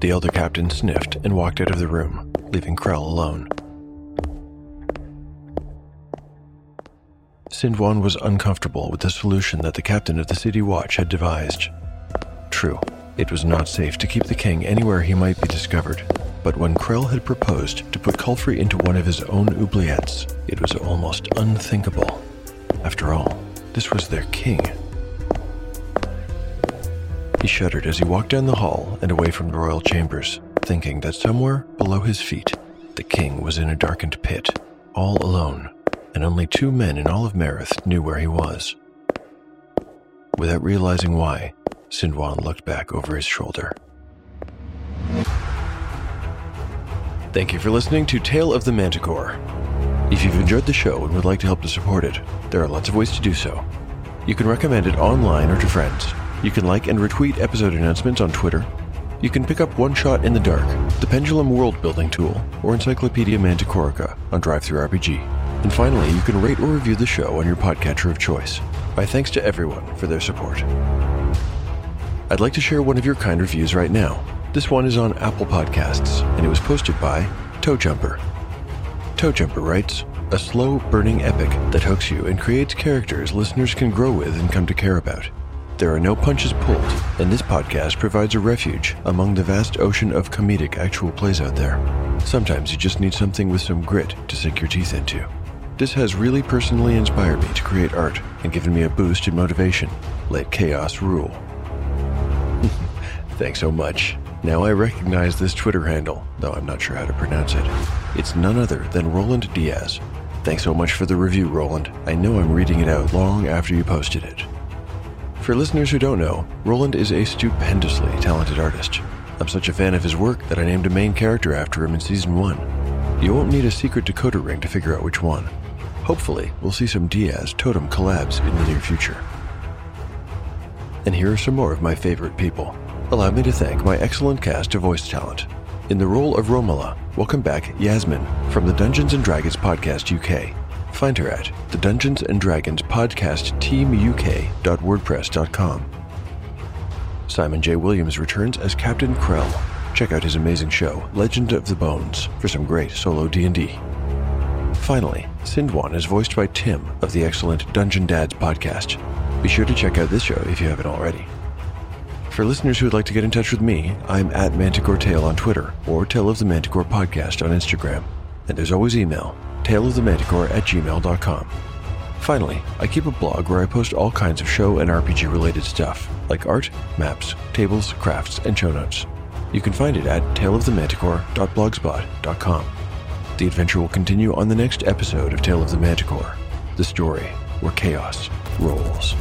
The 0.00 0.10
elder 0.10 0.28
captain 0.28 0.68
sniffed 0.68 1.16
and 1.16 1.36
walked 1.36 1.60
out 1.60 1.70
of 1.70 1.78
the 1.78 1.86
room, 1.86 2.32
leaving 2.52 2.74
Krell 2.74 3.02
alone. 3.02 3.48
Sindwan 7.50 8.02
was 8.02 8.16
uncomfortable 8.16 8.90
with 8.90 9.00
the 9.00 9.10
solution 9.10 9.62
that 9.62 9.74
the 9.74 9.82
captain 9.82 10.18
of 10.18 10.26
the 10.26 10.34
city 10.34 10.60
watch 10.60 10.96
had 10.96 11.08
devised. 11.08 11.68
True, 12.50 12.80
it 13.16 13.30
was 13.30 13.44
not 13.44 13.68
safe 13.68 13.96
to 13.98 14.06
keep 14.06 14.24
the 14.24 14.34
king 14.34 14.66
anywhere 14.66 15.02
he 15.02 15.14
might 15.14 15.40
be 15.40 15.48
discovered, 15.48 16.02
but 16.42 16.56
when 16.56 16.74
Krell 16.74 17.08
had 17.08 17.24
proposed 17.24 17.90
to 17.92 17.98
put 17.98 18.18
Kulfrey 18.18 18.58
into 18.58 18.76
one 18.78 18.96
of 18.96 19.06
his 19.06 19.22
own 19.22 19.46
oubliettes, 19.46 20.34
it 20.48 20.60
was 20.60 20.74
almost 20.74 21.28
unthinkable. 21.36 22.22
After 22.84 23.14
all, 23.14 23.38
this 23.72 23.90
was 23.90 24.08
their 24.08 24.24
king. 24.32 24.60
He 27.40 27.48
shuddered 27.48 27.86
as 27.86 27.98
he 27.98 28.04
walked 28.04 28.30
down 28.30 28.46
the 28.46 28.56
hall 28.56 28.98
and 29.02 29.10
away 29.10 29.30
from 29.30 29.50
the 29.50 29.58
royal 29.58 29.80
chambers, 29.80 30.40
thinking 30.62 31.00
that 31.00 31.14
somewhere 31.14 31.66
below 31.78 32.00
his 32.00 32.20
feet, 32.20 32.52
the 32.96 33.02
king 33.02 33.40
was 33.40 33.58
in 33.58 33.68
a 33.68 33.76
darkened 33.76 34.20
pit, 34.22 34.58
all 34.94 35.18
alone, 35.24 35.70
and 36.14 36.24
only 36.24 36.46
two 36.46 36.72
men 36.72 36.96
in 36.96 37.06
all 37.06 37.26
of 37.26 37.34
Marith 37.34 37.84
knew 37.86 38.02
where 38.02 38.18
he 38.18 38.26
was. 38.26 38.74
Without 40.38 40.62
realizing 40.62 41.14
why, 41.14 41.52
Sindwan 41.90 42.42
looked 42.42 42.64
back 42.64 42.92
over 42.92 43.16
his 43.16 43.26
shoulder. 43.26 43.72
Thank 47.32 47.52
you 47.52 47.58
for 47.58 47.70
listening 47.70 48.06
to 48.06 48.18
Tale 48.18 48.52
of 48.52 48.64
the 48.64 48.72
Manticore. 48.72 49.38
If 50.10 50.24
you've 50.24 50.40
enjoyed 50.40 50.64
the 50.66 50.72
show 50.72 51.04
and 51.04 51.14
would 51.14 51.24
like 51.26 51.40
to 51.40 51.46
help 51.46 51.62
to 51.62 51.68
support 51.68 52.04
it, 52.04 52.18
there 52.50 52.62
are 52.62 52.68
lots 52.68 52.88
of 52.88 52.96
ways 52.96 53.12
to 53.12 53.20
do 53.20 53.34
so. 53.34 53.62
You 54.26 54.34
can 54.34 54.48
recommend 54.48 54.86
it 54.86 54.96
online 54.96 55.50
or 55.50 55.60
to 55.60 55.66
friends. 55.66 56.06
You 56.42 56.50
can 56.50 56.66
like 56.66 56.86
and 56.86 56.98
retweet 56.98 57.38
episode 57.40 57.72
announcements 57.72 58.20
on 58.20 58.30
Twitter. 58.30 58.64
You 59.22 59.30
can 59.30 59.44
pick 59.44 59.60
up 59.60 59.78
One 59.78 59.94
Shot 59.94 60.24
in 60.24 60.34
the 60.34 60.40
Dark, 60.40 60.66
the 61.00 61.06
Pendulum 61.06 61.50
World 61.50 61.80
Building 61.80 62.10
Tool, 62.10 62.38
or 62.62 62.74
Encyclopedia 62.74 63.38
Manticorica 63.38 64.16
on 64.30 64.42
DriveThruRPG. 64.42 65.18
And 65.62 65.72
finally, 65.72 66.10
you 66.10 66.20
can 66.20 66.40
rate 66.40 66.60
or 66.60 66.66
review 66.66 66.94
the 66.94 67.06
show 67.06 67.38
on 67.38 67.46
your 67.46 67.56
podcatcher 67.56 68.10
of 68.10 68.18
choice. 68.18 68.60
My 68.96 69.06
thanks 69.06 69.30
to 69.32 69.44
everyone 69.44 69.96
for 69.96 70.06
their 70.06 70.20
support. 70.20 70.62
I'd 72.28 72.40
like 72.40 72.52
to 72.52 72.60
share 72.60 72.82
one 72.82 72.98
of 72.98 73.06
your 73.06 73.14
kind 73.14 73.40
reviews 73.40 73.74
right 73.74 73.90
now. 73.90 74.22
This 74.52 74.70
one 74.70 74.84
is 74.84 74.98
on 74.98 75.16
Apple 75.18 75.46
Podcasts, 75.46 76.22
and 76.36 76.44
it 76.44 76.48
was 76.48 76.60
posted 76.60 77.00
by 77.00 77.26
Toe 77.62 77.76
Jumper. 77.76 78.20
Toe 79.16 79.32
Jumper 79.32 79.60
writes, 79.60 80.04
a 80.32 80.38
slow, 80.38 80.78
burning 80.90 81.22
epic 81.22 81.48
that 81.72 81.82
hooks 81.82 82.10
you 82.10 82.26
and 82.26 82.38
creates 82.38 82.74
characters 82.74 83.32
listeners 83.32 83.74
can 83.74 83.90
grow 83.90 84.12
with 84.12 84.38
and 84.38 84.52
come 84.52 84.66
to 84.66 84.74
care 84.74 84.98
about. 84.98 85.30
There 85.78 85.94
are 85.94 86.00
no 86.00 86.16
punches 86.16 86.54
pulled, 86.54 86.80
and 87.18 87.30
this 87.30 87.42
podcast 87.42 87.98
provides 87.98 88.34
a 88.34 88.40
refuge 88.40 88.96
among 89.04 89.34
the 89.34 89.42
vast 89.42 89.78
ocean 89.78 90.10
of 90.10 90.30
comedic 90.30 90.78
actual 90.78 91.12
plays 91.12 91.42
out 91.42 91.54
there. 91.54 91.78
Sometimes 92.24 92.72
you 92.72 92.78
just 92.78 92.98
need 92.98 93.12
something 93.12 93.50
with 93.50 93.60
some 93.60 93.82
grit 93.82 94.14
to 94.28 94.36
sink 94.36 94.58
your 94.58 94.70
teeth 94.70 94.94
into. 94.94 95.28
This 95.76 95.92
has 95.92 96.14
really 96.14 96.42
personally 96.42 96.94
inspired 96.94 97.42
me 97.42 97.52
to 97.52 97.62
create 97.62 97.92
art 97.92 98.18
and 98.42 98.54
given 98.54 98.72
me 98.72 98.84
a 98.84 98.88
boost 98.88 99.28
in 99.28 99.36
motivation. 99.36 99.90
Let 100.30 100.50
chaos 100.50 101.02
rule. 101.02 101.28
Thanks 103.32 103.60
so 103.60 103.70
much. 103.70 104.16
Now 104.42 104.64
I 104.64 104.72
recognize 104.72 105.38
this 105.38 105.52
Twitter 105.52 105.84
handle, 105.84 106.26
though 106.38 106.52
I'm 106.52 106.64
not 106.64 106.80
sure 106.80 106.96
how 106.96 107.04
to 107.04 107.12
pronounce 107.12 107.52
it. 107.52 107.64
It's 108.14 108.34
none 108.34 108.56
other 108.56 108.78
than 108.92 109.12
Roland 109.12 109.52
Diaz. 109.52 110.00
Thanks 110.42 110.62
so 110.62 110.72
much 110.72 110.92
for 110.92 111.04
the 111.04 111.16
review, 111.16 111.48
Roland. 111.48 111.92
I 112.06 112.14
know 112.14 112.38
I'm 112.38 112.52
reading 112.52 112.80
it 112.80 112.88
out 112.88 113.12
long 113.12 113.46
after 113.46 113.74
you 113.74 113.84
posted 113.84 114.24
it. 114.24 114.42
For 115.46 115.54
listeners 115.54 115.92
who 115.92 116.00
don't 116.00 116.18
know, 116.18 116.44
Roland 116.64 116.96
is 116.96 117.12
a 117.12 117.24
stupendously 117.24 118.10
talented 118.20 118.58
artist. 118.58 119.00
I'm 119.38 119.46
such 119.46 119.68
a 119.68 119.72
fan 119.72 119.94
of 119.94 120.02
his 120.02 120.16
work 120.16 120.44
that 120.48 120.58
I 120.58 120.64
named 120.64 120.86
a 120.86 120.90
main 120.90 121.14
character 121.14 121.54
after 121.54 121.84
him 121.84 121.94
in 121.94 122.00
season 122.00 122.34
1. 122.34 123.22
You 123.22 123.32
won't 123.32 123.52
need 123.52 123.64
a 123.64 123.70
secret 123.70 124.06
decoder 124.06 124.44
ring 124.44 124.60
to 124.62 124.66
figure 124.66 124.96
out 124.96 125.04
which 125.04 125.22
one. 125.22 125.44
Hopefully, 126.02 126.50
we'll 126.60 126.72
see 126.72 126.88
some 126.88 127.06
Diaz 127.06 127.54
Totem 127.56 127.88
collabs 127.88 128.40
in 128.40 128.56
the 128.56 128.66
near 128.66 128.80
future. 128.80 129.22
And 131.04 131.14
here 131.14 131.30
are 131.30 131.36
some 131.36 131.54
more 131.54 131.72
of 131.72 131.80
my 131.80 131.94
favorite 131.94 132.36
people. 132.36 132.76
Allow 133.12 133.30
me 133.30 133.44
to 133.44 133.52
thank 133.52 133.84
my 133.84 133.96
excellent 133.98 134.42
cast 134.42 134.74
of 134.74 134.82
voice 134.82 135.08
talent. 135.08 135.46
In 135.90 135.98
the 135.98 136.08
role 136.08 136.36
of 136.36 136.50
Romola, 136.50 136.98
welcome 137.16 137.40
back 137.40 137.72
Yasmin 137.78 138.26
from 138.50 138.66
the 138.66 138.72
Dungeons 138.72 139.14
and 139.14 139.22
Dragons 139.22 139.56
Podcast 139.56 140.12
UK. 140.12 140.56
Find 140.96 141.18
her 141.18 141.28
at 141.28 141.52
the 141.68 141.76
Dungeons 141.76 142.22
and 142.22 142.40
Dragons 142.40 142.80
Podcast 142.80 143.60
Team 143.60 143.92
UK.wordpress.com. 143.92 145.90
Simon 147.28 147.60
J. 147.60 147.76
Williams 147.76 148.18
returns 148.18 148.56
as 148.56 148.74
Captain 148.74 149.14
Krell. 149.16 149.46
Check 149.94 150.12
out 150.12 150.22
his 150.22 150.36
amazing 150.36 150.70
show, 150.70 151.06
Legend 151.12 151.52
of 151.52 151.66
the 151.66 151.74
Bones, 151.74 152.30
for 152.40 152.48
some 152.48 152.64
great 152.64 152.90
solo 152.92 153.28
D&D. 153.28 153.78
Finally, 154.76 155.26
Sindwan 155.44 155.94
is 155.94 156.06
voiced 156.06 156.34
by 156.34 156.46
Tim 156.46 156.90
of 157.02 157.12
the 157.12 157.24
excellent 157.24 157.70
Dungeon 157.74 158.06
Dads 158.06 158.32
podcast. 158.32 158.96
Be 159.42 159.50
sure 159.50 159.66
to 159.66 159.74
check 159.74 159.98
out 159.98 160.08
this 160.08 160.22
show 160.22 160.42
if 160.46 160.62
you 160.62 160.68
haven't 160.68 160.86
already. 160.86 161.26
For 162.30 162.46
listeners 162.46 162.78
who 162.78 162.86
would 162.86 162.94
like 162.94 163.04
to 163.04 163.12
get 163.12 163.24
in 163.24 163.30
touch 163.30 163.52
with 163.52 163.60
me, 163.60 163.94
I'm 164.08 164.30
at 164.30 164.54
Manticore 164.54 164.96
Tale 164.96 165.24
on 165.24 165.36
Twitter 165.36 165.74
or 165.86 166.06
Tale 166.06 166.30
of 166.30 166.38
the 166.38 166.46
Manticore 166.46 166.84
Podcast 166.84 167.44
on 167.44 167.50
Instagram. 167.50 168.02
And 168.48 168.56
there's 168.56 168.72
always 168.72 168.96
email, 168.96 169.36
taleofthemanticore 169.66 170.50
at 170.50 170.62
gmail.com. 170.62 171.48
Finally, 172.20 172.62
I 172.80 172.86
keep 172.86 173.06
a 173.06 173.10
blog 173.10 173.48
where 173.48 173.62
I 173.62 173.66
post 173.66 173.92
all 173.92 174.10
kinds 174.10 174.40
of 174.40 174.48
show 174.48 174.78
and 174.78 174.90
RPG 174.90 175.30
related 175.30 175.64
stuff, 175.64 176.08
like 176.28 176.46
art, 176.46 176.70
maps, 176.98 177.34
tables, 177.52 177.92
crafts, 177.94 178.38
and 178.40 178.58
show 178.58 178.72
notes. 178.72 179.06
You 179.52 179.60
can 179.60 179.72
find 179.72 179.96
it 179.96 180.06
at 180.06 180.22
taleofthemanticore.blogspot.com. 180.36 182.64
The 183.38 183.46
adventure 183.46 183.80
will 183.80 183.88
continue 183.88 184.34
on 184.34 184.48
the 184.48 184.54
next 184.54 184.84
episode 184.84 185.32
of 185.32 185.42
Tale 185.42 185.62
of 185.62 185.70
the 185.70 185.76
Manticore, 185.76 186.34
the 186.76 186.84
story 186.84 187.26
where 187.60 187.72
chaos 187.72 188.28
rolls. 188.58 189.14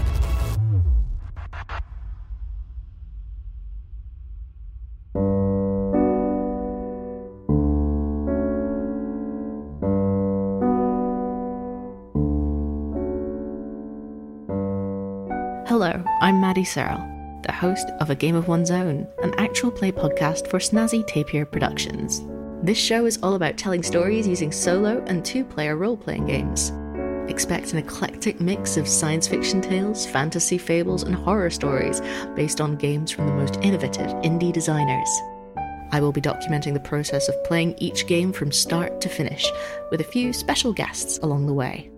Hello, 15.67 16.03
I'm 16.21 16.39
Maddie 16.39 16.63
Searle, 16.63 17.41
the 17.41 17.51
host 17.51 17.89
of 17.99 18.11
A 18.11 18.15
Game 18.15 18.35
of 18.35 18.47
One's 18.47 18.69
Own, 18.69 19.07
an 19.23 19.33
actual 19.39 19.71
play 19.71 19.91
podcast 19.91 20.47
for 20.47 20.59
Snazzy 20.59 21.03
Tapir 21.07 21.43
Productions. 21.43 22.21
This 22.61 22.77
show 22.77 23.07
is 23.07 23.17
all 23.23 23.33
about 23.33 23.57
telling 23.57 23.81
stories 23.81 24.27
using 24.27 24.51
solo 24.51 25.03
and 25.07 25.25
two 25.25 25.43
player 25.43 25.75
role 25.75 25.97
playing 25.97 26.27
games. 26.27 26.71
Expect 27.31 27.73
an 27.73 27.79
eclectic 27.79 28.39
mix 28.39 28.77
of 28.77 28.87
science 28.87 29.27
fiction 29.27 29.59
tales, 29.59 30.05
fantasy 30.05 30.59
fables, 30.59 31.01
and 31.01 31.15
horror 31.15 31.49
stories 31.49 31.99
based 32.35 32.61
on 32.61 32.75
games 32.75 33.09
from 33.09 33.25
the 33.25 33.33
most 33.33 33.55
innovative 33.63 34.11
indie 34.17 34.53
designers. 34.53 35.09
I 35.91 35.99
will 35.99 36.11
be 36.11 36.21
documenting 36.21 36.75
the 36.75 36.79
process 36.79 37.27
of 37.27 37.43
playing 37.43 37.73
each 37.79 38.05
game 38.05 38.33
from 38.33 38.51
start 38.51 39.01
to 39.01 39.09
finish, 39.09 39.51
with 39.89 39.99
a 39.99 40.03
few 40.03 40.31
special 40.31 40.73
guests 40.73 41.17
along 41.23 41.47
the 41.47 41.53
way. 41.53 41.89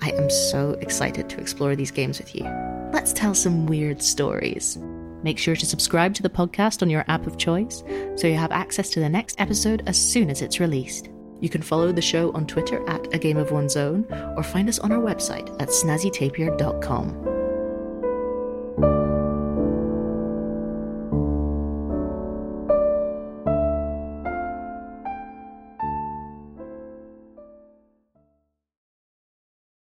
I 0.00 0.10
am 0.10 0.30
so 0.30 0.78
excited 0.80 1.28
to 1.30 1.40
explore 1.40 1.74
these 1.74 1.90
games 1.90 2.18
with 2.18 2.32
you. 2.36 2.77
Let's 2.92 3.12
tell 3.12 3.34
some 3.34 3.66
weird 3.66 4.02
stories. 4.02 4.78
Make 5.22 5.38
sure 5.38 5.56
to 5.56 5.66
subscribe 5.66 6.14
to 6.14 6.22
the 6.22 6.30
podcast 6.30 6.82
on 6.82 6.90
your 6.90 7.04
app 7.08 7.26
of 7.26 7.36
choice 7.36 7.82
so 8.16 8.26
you 8.26 8.36
have 8.36 8.52
access 8.52 8.90
to 8.90 9.00
the 9.00 9.08
next 9.08 9.40
episode 9.40 9.82
as 9.86 9.96
soon 10.00 10.30
as 10.30 10.42
it's 10.42 10.60
released. 10.60 11.10
You 11.40 11.48
can 11.48 11.62
follow 11.62 11.92
the 11.92 12.02
show 12.02 12.32
on 12.32 12.46
Twitter 12.46 12.88
at 12.88 13.14
A 13.14 13.18
Game 13.18 13.36
of 13.36 13.52
One's 13.52 13.76
Own 13.76 14.04
or 14.36 14.42
find 14.42 14.68
us 14.68 14.78
on 14.78 14.90
our 14.92 15.00
website 15.00 15.48
at 15.60 15.68
snazzytapier.com. 15.68 17.37